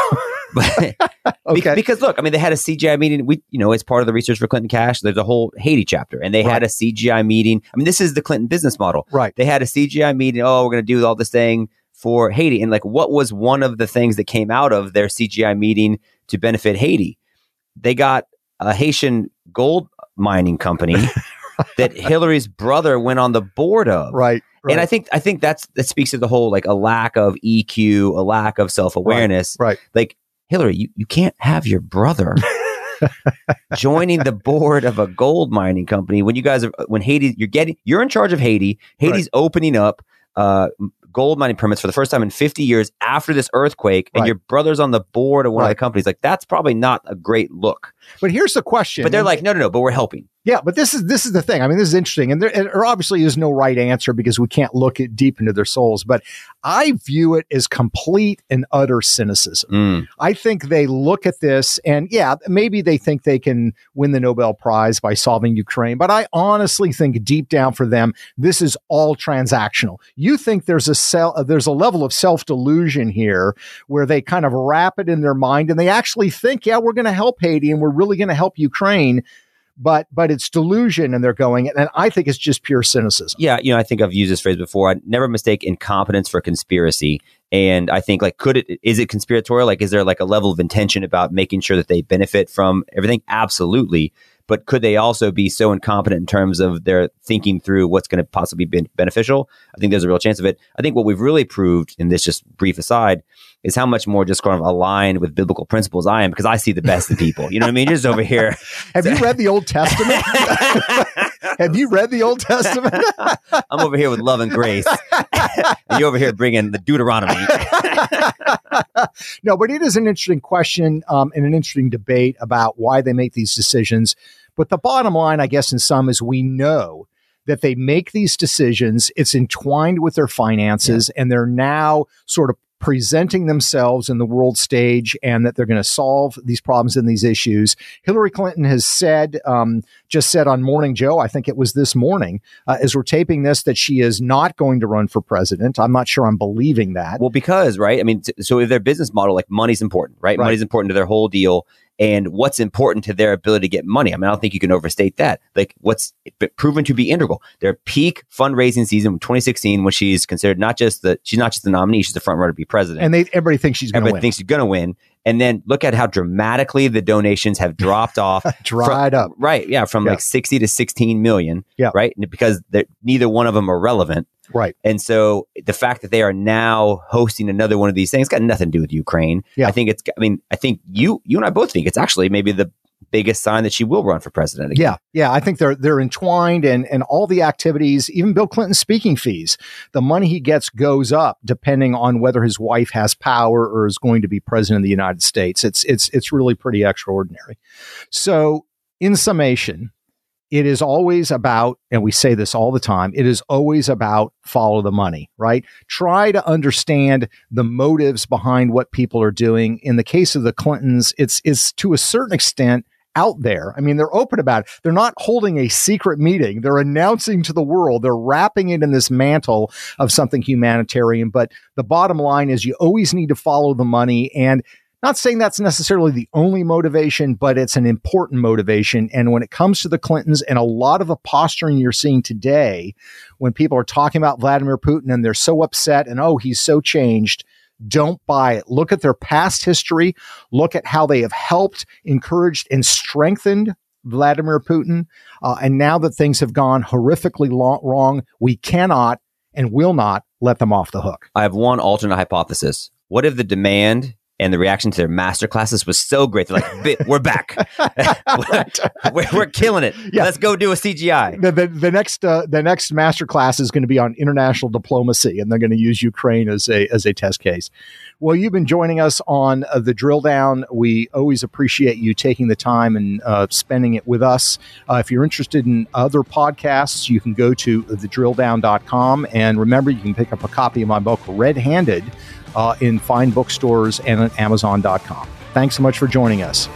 okay. 1.46 1.74
Because 1.74 2.00
look, 2.00 2.18
I 2.18 2.22
mean, 2.22 2.32
they 2.32 2.38
had 2.38 2.52
a 2.52 2.56
CGI 2.56 2.98
meeting. 2.98 3.26
We, 3.26 3.42
you 3.50 3.58
know, 3.58 3.72
it's 3.72 3.82
part 3.82 4.00
of 4.00 4.06
the 4.06 4.12
research 4.12 4.38
for 4.38 4.46
Clinton 4.46 4.68
Cash. 4.68 5.00
There's 5.00 5.16
a 5.16 5.24
whole 5.24 5.52
Haiti 5.56 5.84
chapter, 5.84 6.18
and 6.20 6.34
they 6.34 6.42
right. 6.42 6.52
had 6.52 6.62
a 6.62 6.66
CGI 6.66 7.26
meeting. 7.26 7.62
I 7.72 7.76
mean, 7.76 7.84
this 7.84 8.00
is 8.00 8.14
the 8.14 8.22
Clinton 8.22 8.46
business 8.46 8.78
model, 8.78 9.06
right? 9.10 9.34
They 9.36 9.44
had 9.44 9.62
a 9.62 9.66
CGI 9.66 10.16
meeting. 10.16 10.42
Oh, 10.42 10.64
we're 10.64 10.72
going 10.72 10.86
to 10.86 10.92
do 10.92 11.04
all 11.04 11.14
this 11.14 11.30
thing 11.30 11.68
for 11.92 12.30
Haiti, 12.30 12.62
and 12.62 12.70
like, 12.70 12.84
what 12.84 13.10
was 13.10 13.32
one 13.32 13.62
of 13.62 13.78
the 13.78 13.86
things 13.86 14.16
that 14.16 14.24
came 14.24 14.50
out 14.50 14.72
of 14.72 14.92
their 14.92 15.06
CGI 15.06 15.58
meeting 15.58 15.98
to 16.28 16.38
benefit 16.38 16.76
Haiti? 16.76 17.18
They 17.76 17.94
got 17.94 18.24
a 18.60 18.74
Haitian 18.74 19.30
gold 19.52 19.88
mining 20.16 20.58
company 20.58 20.96
that 21.76 21.92
Hillary's 21.92 22.46
brother 22.46 22.98
went 22.98 23.18
on 23.18 23.32
the 23.32 23.42
board 23.42 23.88
of, 23.88 24.14
right? 24.14 24.42
Right. 24.62 24.72
And 24.72 24.80
I 24.80 24.86
think 24.86 25.08
I 25.12 25.18
think 25.18 25.40
that's 25.40 25.66
that 25.74 25.86
speaks 25.86 26.10
to 26.10 26.18
the 26.18 26.28
whole 26.28 26.50
like 26.50 26.66
a 26.66 26.74
lack 26.74 27.16
of 27.16 27.36
EQ, 27.44 28.16
a 28.18 28.22
lack 28.22 28.58
of 28.58 28.72
self 28.72 28.96
awareness. 28.96 29.56
Right, 29.58 29.68
right. 29.68 29.78
Like 29.94 30.16
Hillary, 30.48 30.76
you, 30.76 30.88
you 30.94 31.06
can't 31.06 31.34
have 31.38 31.66
your 31.66 31.80
brother 31.80 32.34
joining 33.76 34.20
the 34.20 34.32
board 34.32 34.84
of 34.84 34.98
a 34.98 35.06
gold 35.06 35.52
mining 35.52 35.86
company 35.86 36.22
when 36.22 36.36
you 36.36 36.42
guys 36.42 36.64
are 36.64 36.72
when 36.86 37.02
Haiti 37.02 37.34
you're 37.36 37.48
getting 37.48 37.76
you're 37.84 38.02
in 38.02 38.08
charge 38.08 38.32
of 38.32 38.40
Haiti. 38.40 38.78
Haiti's 38.98 39.28
right. 39.32 39.40
opening 39.40 39.76
up 39.76 40.02
uh, 40.36 40.68
gold 41.12 41.38
mining 41.38 41.56
permits 41.56 41.80
for 41.80 41.86
the 41.86 41.92
first 41.92 42.10
time 42.10 42.22
in 42.22 42.30
50 42.30 42.62
years 42.62 42.90
after 43.00 43.34
this 43.34 43.50
earthquake, 43.52 44.10
and 44.14 44.22
right. 44.22 44.26
your 44.28 44.36
brother's 44.36 44.80
on 44.80 44.90
the 44.90 45.00
board 45.00 45.46
of 45.46 45.52
one 45.52 45.62
right. 45.62 45.70
of 45.70 45.76
the 45.76 45.80
companies. 45.80 46.06
Like 46.06 46.20
that's 46.20 46.44
probably 46.44 46.74
not 46.74 47.02
a 47.06 47.14
great 47.14 47.50
look. 47.50 47.92
But 48.20 48.30
here's 48.30 48.54
the 48.54 48.62
question. 48.62 49.02
But 49.02 49.12
they're 49.12 49.22
like, 49.22 49.42
no, 49.42 49.52
no, 49.52 49.58
no. 49.58 49.70
But 49.70 49.80
we're 49.80 49.90
helping. 49.90 50.28
Yeah, 50.48 50.62
but 50.64 50.76
this 50.76 50.94
is 50.94 51.04
this 51.04 51.26
is 51.26 51.32
the 51.32 51.42
thing. 51.42 51.60
I 51.60 51.68
mean, 51.68 51.76
this 51.76 51.88
is 51.88 51.94
interesting, 51.94 52.32
and 52.32 52.40
there, 52.40 52.48
there 52.48 52.86
obviously 52.86 53.22
is 53.22 53.36
no 53.36 53.50
right 53.50 53.76
answer 53.76 54.14
because 54.14 54.40
we 54.40 54.48
can't 54.48 54.74
look 54.74 54.96
deep 55.14 55.40
into 55.40 55.52
their 55.52 55.66
souls. 55.66 56.04
But 56.04 56.22
I 56.64 56.92
view 57.04 57.34
it 57.34 57.44
as 57.52 57.66
complete 57.66 58.40
and 58.48 58.64
utter 58.72 59.02
cynicism. 59.02 59.70
Mm. 59.70 60.08
I 60.18 60.32
think 60.32 60.70
they 60.70 60.86
look 60.86 61.26
at 61.26 61.40
this, 61.40 61.76
and 61.84 62.08
yeah, 62.10 62.36
maybe 62.46 62.80
they 62.80 62.96
think 62.96 63.24
they 63.24 63.38
can 63.38 63.74
win 63.92 64.12
the 64.12 64.20
Nobel 64.20 64.54
Prize 64.54 65.00
by 65.00 65.12
solving 65.12 65.54
Ukraine. 65.54 65.98
But 65.98 66.10
I 66.10 66.26
honestly 66.32 66.94
think 66.94 67.22
deep 67.24 67.50
down 67.50 67.74
for 67.74 67.84
them, 67.84 68.14
this 68.38 68.62
is 68.62 68.74
all 68.88 69.14
transactional. 69.14 69.98
You 70.16 70.38
think 70.38 70.64
there's 70.64 70.88
a 70.88 70.94
cell, 70.94 71.34
uh, 71.36 71.42
there's 71.42 71.66
a 71.66 71.72
level 71.72 72.02
of 72.04 72.10
self 72.14 72.46
delusion 72.46 73.10
here 73.10 73.54
where 73.86 74.06
they 74.06 74.22
kind 74.22 74.46
of 74.46 74.54
wrap 74.54 74.98
it 74.98 75.10
in 75.10 75.20
their 75.20 75.34
mind, 75.34 75.68
and 75.68 75.78
they 75.78 75.90
actually 75.90 76.30
think, 76.30 76.64
yeah, 76.64 76.78
we're 76.78 76.94
going 76.94 77.04
to 77.04 77.12
help 77.12 77.36
Haiti, 77.38 77.70
and 77.70 77.82
we're 77.82 77.90
really 77.90 78.16
going 78.16 78.28
to 78.28 78.34
help 78.34 78.58
Ukraine 78.58 79.22
but 79.78 80.06
but 80.12 80.30
it's 80.30 80.48
delusion 80.50 81.14
and 81.14 81.22
they're 81.22 81.32
going 81.32 81.70
and 81.76 81.88
i 81.94 82.10
think 82.10 82.26
it's 82.26 82.38
just 82.38 82.62
pure 82.62 82.82
cynicism. 82.82 83.36
Yeah 83.38 83.58
you 83.62 83.72
know 83.72 83.78
i 83.78 83.82
think 83.82 84.02
i've 84.02 84.12
used 84.12 84.32
this 84.32 84.40
phrase 84.40 84.56
before. 84.56 84.90
I 84.90 84.96
never 85.06 85.28
mistake 85.28 85.64
incompetence 85.64 86.28
for 86.28 86.40
conspiracy 86.40 87.20
and 87.50 87.90
i 87.90 88.00
think 88.00 88.22
like 88.22 88.36
could 88.36 88.58
it 88.58 88.80
is 88.82 88.98
it 88.98 89.08
conspiratorial 89.08 89.66
like 89.66 89.82
is 89.82 89.90
there 89.90 90.04
like 90.04 90.20
a 90.20 90.24
level 90.24 90.50
of 90.50 90.60
intention 90.60 91.02
about 91.02 91.32
making 91.32 91.60
sure 91.60 91.76
that 91.76 91.88
they 91.88 92.02
benefit 92.02 92.48
from 92.50 92.84
everything 92.92 93.22
absolutely 93.28 94.12
but 94.48 94.64
could 94.64 94.82
they 94.82 94.96
also 94.96 95.30
be 95.30 95.48
so 95.48 95.72
incompetent 95.72 96.20
in 96.20 96.26
terms 96.26 96.58
of 96.58 96.84
their 96.84 97.10
thinking 97.22 97.60
through 97.60 97.86
what's 97.86 98.08
going 98.08 98.16
to 98.16 98.24
possibly 98.24 98.64
be 98.64 98.88
beneficial? 98.96 99.48
I 99.76 99.78
think 99.78 99.90
there's 99.90 100.04
a 100.04 100.08
real 100.08 100.18
chance 100.18 100.40
of 100.40 100.46
it. 100.46 100.58
I 100.76 100.82
think 100.82 100.96
what 100.96 101.04
we've 101.04 101.20
really 101.20 101.44
proved 101.44 101.94
in 101.98 102.08
this 102.08 102.24
just 102.24 102.44
brief 102.56 102.78
aside 102.78 103.22
is 103.62 103.76
how 103.76 103.84
much 103.84 104.06
more 104.06 104.24
just 104.24 104.42
kind 104.42 104.58
of 104.58 104.66
aligned 104.66 105.18
with 105.18 105.34
biblical 105.34 105.66
principles 105.66 106.06
I 106.06 106.22
am 106.22 106.30
because 106.30 106.46
I 106.46 106.56
see 106.56 106.72
the 106.72 106.82
best 106.82 107.10
in 107.10 107.16
people. 107.18 107.52
You 107.52 107.60
know 107.60 107.66
what 107.66 107.72
I 107.72 107.74
mean? 107.74 107.88
Just 107.88 108.06
over 108.06 108.22
here. 108.22 108.56
Have 108.94 109.04
you 109.04 109.16
read 109.16 109.36
the 109.36 109.48
Old 109.48 109.66
Testament? 109.66 110.24
Have 111.40 111.76
you 111.76 111.88
read 111.88 112.10
the 112.10 112.22
Old 112.22 112.40
Testament? 112.40 113.04
I'm 113.18 113.80
over 113.80 113.96
here 113.96 114.10
with 114.10 114.20
love 114.20 114.40
and 114.40 114.50
grace. 114.50 114.86
and 115.12 115.98
you're 115.98 116.08
over 116.08 116.18
here 116.18 116.32
bringing 116.32 116.70
the 116.70 116.78
Deuteronomy. 116.78 117.34
no, 119.42 119.56
but 119.56 119.70
it 119.70 119.82
is 119.82 119.96
an 119.96 120.06
interesting 120.06 120.40
question 120.40 121.02
um, 121.08 121.32
and 121.34 121.44
an 121.46 121.54
interesting 121.54 121.90
debate 121.90 122.36
about 122.40 122.78
why 122.78 123.00
they 123.00 123.12
make 123.12 123.34
these 123.34 123.54
decisions. 123.54 124.16
But 124.56 124.68
the 124.68 124.78
bottom 124.78 125.14
line, 125.14 125.40
I 125.40 125.46
guess, 125.46 125.72
in 125.72 125.78
some 125.78 126.08
is 126.08 126.20
we 126.20 126.42
know 126.42 127.06
that 127.46 127.60
they 127.60 127.74
make 127.74 128.12
these 128.12 128.36
decisions. 128.36 129.10
It's 129.16 129.34
entwined 129.34 130.00
with 130.00 130.14
their 130.14 130.28
finances, 130.28 131.10
yeah. 131.14 131.22
and 131.22 131.32
they're 131.32 131.46
now 131.46 132.06
sort 132.26 132.50
of 132.50 132.56
presenting 132.80 133.46
themselves 133.46 134.08
in 134.08 134.18
the 134.18 134.26
world 134.26 134.56
stage 134.56 135.16
and 135.22 135.44
that 135.44 135.56
they're 135.56 135.66
going 135.66 135.76
to 135.76 135.84
solve 135.84 136.38
these 136.44 136.60
problems 136.60 136.96
and 136.96 137.08
these 137.08 137.24
issues. 137.24 137.76
Hillary 138.02 138.30
Clinton 138.30 138.64
has 138.64 138.86
said, 138.86 139.40
um, 139.44 139.82
just 140.08 140.30
said 140.30 140.46
on 140.46 140.62
Morning 140.62 140.94
Joe, 140.94 141.18
I 141.18 141.28
think 141.28 141.48
it 141.48 141.56
was 141.56 141.72
this 141.72 141.94
morning, 141.94 142.40
uh, 142.66 142.78
as 142.80 142.94
we're 142.94 143.02
taping 143.02 143.42
this, 143.42 143.64
that 143.64 143.76
she 143.76 144.00
is 144.00 144.20
not 144.20 144.56
going 144.56 144.80
to 144.80 144.86
run 144.86 145.08
for 145.08 145.20
president. 145.20 145.78
I'm 145.78 145.92
not 145.92 146.08
sure 146.08 146.26
I'm 146.26 146.38
believing 146.38 146.92
that. 146.94 147.20
Well, 147.20 147.30
because, 147.30 147.78
right? 147.78 148.00
I 148.00 148.02
mean, 148.02 148.20
t- 148.20 148.32
so 148.40 148.60
if 148.60 148.68
their 148.68 148.80
business 148.80 149.12
model, 149.12 149.34
like 149.34 149.50
money's 149.50 149.82
important, 149.82 150.18
right? 150.20 150.38
Right. 150.38 150.44
Money's 150.44 150.62
important 150.62 150.90
to 150.90 150.94
their 150.94 151.06
whole 151.06 151.28
deal. 151.28 151.66
And 151.98 152.28
what's 152.28 152.60
important 152.60 153.04
to 153.06 153.14
their 153.14 153.32
ability 153.32 153.64
to 153.64 153.68
get 153.68 153.84
money? 153.84 154.14
I 154.14 154.16
mean, 154.16 154.24
I 154.24 154.28
don't 154.28 154.40
think 154.40 154.54
you 154.54 154.60
can 154.60 154.70
overstate 154.70 155.16
that. 155.16 155.40
Like, 155.56 155.74
what's 155.80 156.12
proven 156.56 156.84
to 156.84 156.94
be 156.94 157.10
integral? 157.10 157.42
Their 157.60 157.74
peak 157.74 158.24
fundraising 158.30 158.86
season, 158.86 159.18
2016, 159.18 159.82
when 159.82 159.90
she's 159.92 160.24
considered 160.24 160.58
not 160.58 160.76
just 160.78 161.02
the 161.02 161.18
she's 161.24 161.38
not 161.38 161.52
just 161.52 161.64
the 161.64 161.70
nominee, 161.70 162.02
she's 162.02 162.14
the 162.14 162.20
front 162.20 162.38
runner 162.38 162.52
to 162.52 162.56
be 162.56 162.64
president. 162.64 163.04
And 163.04 163.12
they 163.12 163.24
everybody 163.32 163.56
thinks 163.56 163.78
she's 163.78 163.90
going 163.90 164.02
to 164.02 164.08
Everybody 164.08 164.12
win. 164.14 164.22
thinks 164.22 164.36
she's 164.36 164.46
going 164.46 164.60
to 164.60 164.66
win. 164.66 164.96
And 165.24 165.40
then 165.40 165.62
look 165.66 165.84
at 165.84 165.94
how 165.94 166.06
dramatically 166.06 166.88
the 166.88 167.02
donations 167.02 167.58
have 167.58 167.76
dropped 167.76 168.18
off. 168.18 168.44
Dried 168.62 169.12
from- 169.12 169.20
up. 169.20 169.32
Right. 169.36 169.68
Yeah. 169.68 169.84
From 169.84 170.04
Yeah. 170.06 170.12
like 170.12 170.20
60 170.20 170.58
to 170.60 170.68
16 170.68 171.20
million. 171.22 171.64
Yeah. 171.76 171.90
Right. 171.94 172.14
Because 172.30 172.62
neither 173.02 173.28
one 173.28 173.46
of 173.46 173.54
them 173.54 173.68
are 173.70 173.78
relevant. 173.78 174.26
Right. 174.54 174.74
And 174.82 175.00
so 175.00 175.46
the 175.66 175.74
fact 175.74 176.00
that 176.02 176.10
they 176.10 176.22
are 176.22 176.32
now 176.32 177.02
hosting 177.08 177.50
another 177.50 177.76
one 177.76 177.90
of 177.90 177.94
these 177.94 178.10
things 178.10 178.28
got 178.28 178.40
nothing 178.40 178.70
to 178.72 178.78
do 178.78 178.80
with 178.80 178.92
Ukraine. 178.92 179.42
Yeah. 179.56 179.68
I 179.68 179.72
think 179.72 179.90
it's, 179.90 180.02
I 180.16 180.20
mean, 180.20 180.40
I 180.50 180.56
think 180.56 180.80
you, 180.90 181.20
you 181.26 181.36
and 181.36 181.44
I 181.44 181.50
both 181.50 181.70
think 181.70 181.86
it's 181.86 181.98
actually 181.98 182.30
maybe 182.30 182.52
the 182.52 182.70
biggest 183.10 183.42
sign 183.42 183.64
that 183.64 183.72
she 183.72 183.84
will 183.84 184.04
run 184.04 184.20
for 184.20 184.30
president 184.30 184.72
again. 184.72 184.82
Yeah, 184.82 184.96
yeah, 185.12 185.32
I 185.32 185.40
think 185.40 185.58
they're 185.58 185.74
they're 185.74 186.00
entwined, 186.00 186.64
and 186.64 186.86
and 186.86 187.02
all 187.04 187.26
the 187.26 187.42
activities, 187.42 188.10
even 188.10 188.32
Bill 188.32 188.46
Clinton's 188.46 188.78
speaking 188.78 189.16
fees, 189.16 189.56
the 189.92 190.02
money 190.02 190.28
he 190.28 190.40
gets 190.40 190.68
goes 190.68 191.12
up 191.12 191.38
depending 191.44 191.94
on 191.94 192.20
whether 192.20 192.42
his 192.42 192.58
wife 192.58 192.90
has 192.90 193.14
power 193.14 193.68
or 193.68 193.86
is 193.86 193.98
going 193.98 194.22
to 194.22 194.28
be 194.28 194.40
president 194.40 194.78
of 194.78 194.84
the 194.84 194.90
United 194.90 195.22
States. 195.22 195.64
It's 195.64 195.84
it's 195.84 196.08
it's 196.10 196.32
really 196.32 196.54
pretty 196.54 196.84
extraordinary. 196.84 197.58
So, 198.10 198.66
in 199.00 199.16
summation, 199.16 199.92
it 200.50 200.66
is 200.66 200.80
always 200.80 201.30
about, 201.30 201.78
and 201.90 202.02
we 202.02 202.10
say 202.10 202.34
this 202.34 202.54
all 202.54 202.72
the 202.72 202.80
time, 202.80 203.12
it 203.14 203.26
is 203.26 203.42
always 203.48 203.88
about 203.88 204.32
follow 204.42 204.82
the 204.82 204.92
money, 204.92 205.30
right? 205.36 205.64
Try 205.88 206.32
to 206.32 206.46
understand 206.46 207.28
the 207.50 207.64
motives 207.64 208.26
behind 208.26 208.72
what 208.72 208.92
people 208.92 209.22
are 209.22 209.30
doing. 209.30 209.78
In 209.82 209.96
the 209.96 210.04
case 210.04 210.34
of 210.34 210.42
the 210.42 210.52
Clintons, 210.52 211.12
it's 211.18 211.40
it's 211.44 211.72
to 211.74 211.92
a 211.92 211.98
certain 211.98 212.34
extent 212.34 212.86
out 213.16 213.40
there. 213.40 213.74
I 213.76 213.80
mean, 213.80 213.96
they're 213.96 214.14
open 214.14 214.38
about 214.38 214.62
it. 214.62 214.70
They're 214.82 214.92
not 214.92 215.14
holding 215.18 215.58
a 215.58 215.68
secret 215.68 216.20
meeting. 216.20 216.60
They're 216.60 216.78
announcing 216.78 217.42
to 217.44 217.52
the 217.52 217.62
world. 217.62 218.02
They're 218.02 218.16
wrapping 218.16 218.68
it 218.68 218.82
in 218.82 218.92
this 218.92 219.10
mantle 219.10 219.72
of 219.98 220.12
something 220.12 220.40
humanitarian. 220.40 221.30
But 221.30 221.50
the 221.74 221.82
bottom 221.82 222.18
line 222.18 222.48
is 222.48 222.64
you 222.64 222.74
always 222.78 223.12
need 223.12 223.30
to 223.30 223.34
follow 223.34 223.74
the 223.74 223.84
money. 223.84 224.32
And 224.36 224.62
not 225.02 225.16
saying 225.16 225.38
that's 225.38 225.60
necessarily 225.60 226.10
the 226.10 226.28
only 226.32 226.64
motivation, 226.64 227.34
but 227.34 227.56
it's 227.56 227.76
an 227.76 227.86
important 227.86 228.40
motivation. 228.40 229.08
And 229.12 229.30
when 229.30 229.42
it 229.42 229.50
comes 229.50 229.80
to 229.80 229.88
the 229.88 229.98
Clintons 229.98 230.42
and 230.42 230.58
a 230.58 230.62
lot 230.62 231.00
of 231.00 231.06
the 231.06 231.16
posturing 231.16 231.78
you're 231.78 231.92
seeing 231.92 232.22
today, 232.22 232.94
when 233.38 233.52
people 233.52 233.78
are 233.78 233.84
talking 233.84 234.20
about 234.20 234.40
Vladimir 234.40 234.76
Putin 234.76 235.12
and 235.12 235.24
they're 235.24 235.34
so 235.34 235.62
upset 235.62 236.08
and, 236.08 236.18
oh, 236.18 236.36
he's 236.36 236.60
so 236.60 236.80
changed, 236.80 237.44
don't 237.86 238.20
buy 238.26 238.54
it. 238.54 238.64
Look 238.66 238.90
at 238.90 239.02
their 239.02 239.14
past 239.14 239.64
history. 239.64 240.16
Look 240.50 240.74
at 240.74 240.86
how 240.86 241.06
they 241.06 241.20
have 241.20 241.32
helped, 241.32 241.86
encouraged, 242.04 242.66
and 242.70 242.84
strengthened 242.84 243.76
Vladimir 244.04 244.58
Putin. 244.58 245.06
Uh, 245.42 245.56
and 245.62 245.78
now 245.78 245.98
that 245.98 246.12
things 246.12 246.40
have 246.40 246.52
gone 246.52 246.82
horrifically 246.82 247.50
lo- 247.50 247.80
wrong, 247.84 248.24
we 248.40 248.56
cannot 248.56 249.20
and 249.54 249.72
will 249.72 249.94
not 249.94 250.24
let 250.40 250.58
them 250.58 250.72
off 250.72 250.90
the 250.90 251.02
hook. 251.02 251.30
I 251.36 251.42
have 251.42 251.54
one 251.54 251.78
alternate 251.78 252.16
hypothesis. 252.16 252.90
What 253.06 253.24
if 253.24 253.36
the 253.36 253.44
demand 253.44 254.14
and 254.40 254.52
the 254.52 254.58
reaction 254.58 254.90
to 254.90 254.96
their 254.96 255.08
master 255.08 255.48
classes 255.48 255.86
was 255.86 255.98
so 255.98 256.26
great? 256.26 256.48
They're 256.48 256.58
like, 256.58 256.84
"Bi- 256.84 257.04
we're 257.06 257.18
back. 257.18 257.56
we're, 259.12 259.26
we're 259.32 259.46
killing 259.46 259.84
it. 259.84 259.94
Yeah. 260.12 260.24
Let's 260.24 260.38
go 260.38 260.56
do 260.56 260.72
a 260.72 260.74
CGI. 260.74 261.40
The, 261.40 261.52
the, 261.52 261.66
the 261.66 261.90
next 261.90 262.24
uh, 262.24 262.46
the 262.48 262.62
next 262.62 262.92
master 262.92 263.26
class 263.26 263.60
is 263.60 263.70
going 263.70 263.82
to 263.82 263.88
be 263.88 263.98
on 263.98 264.14
international 264.18 264.70
diplomacy, 264.70 265.38
and 265.38 265.50
they're 265.50 265.58
going 265.58 265.70
to 265.70 265.78
use 265.78 266.02
Ukraine 266.02 266.48
as 266.48 266.68
a 266.68 266.86
as 266.88 267.06
a 267.06 267.12
test 267.12 267.40
case. 267.40 267.70
Well, 268.20 268.34
you've 268.34 268.52
been 268.52 268.66
joining 268.66 268.98
us 268.98 269.20
on 269.28 269.64
uh, 269.72 269.78
the 269.78 269.94
drill 269.94 270.20
down. 270.20 270.64
We 270.72 271.08
always 271.14 271.44
appreciate 271.44 271.98
you 271.98 272.14
taking 272.14 272.48
the 272.48 272.56
time 272.56 272.96
and 272.96 273.22
uh, 273.22 273.46
spending 273.50 273.94
it 273.94 274.08
with 274.08 274.24
us. 274.24 274.58
Uh, 274.90 274.96
if 274.96 275.12
you're 275.12 275.22
interested 275.22 275.66
in 275.66 275.86
other 275.94 276.20
podcasts, 276.20 277.08
you 277.08 277.20
can 277.20 277.32
go 277.32 277.54
to 277.54 277.84
thedrilldown.com. 277.84 279.26
And 279.32 279.60
remember, 279.60 279.92
you 279.92 280.00
can 280.00 280.16
pick 280.16 280.32
up 280.32 280.42
a 280.42 280.48
copy 280.48 280.82
of 280.82 280.88
my 280.88 280.98
book, 280.98 281.20
Red 281.28 281.56
Handed, 281.56 282.02
uh, 282.54 282.76
in 282.80 282.98
fine 282.98 283.30
bookstores 283.30 284.00
and 284.00 284.20
at 284.20 284.38
Amazon.com. 284.38 285.28
Thanks 285.54 285.76
so 285.76 285.82
much 285.82 285.98
for 285.98 286.06
joining 286.06 286.42
us. 286.42 286.68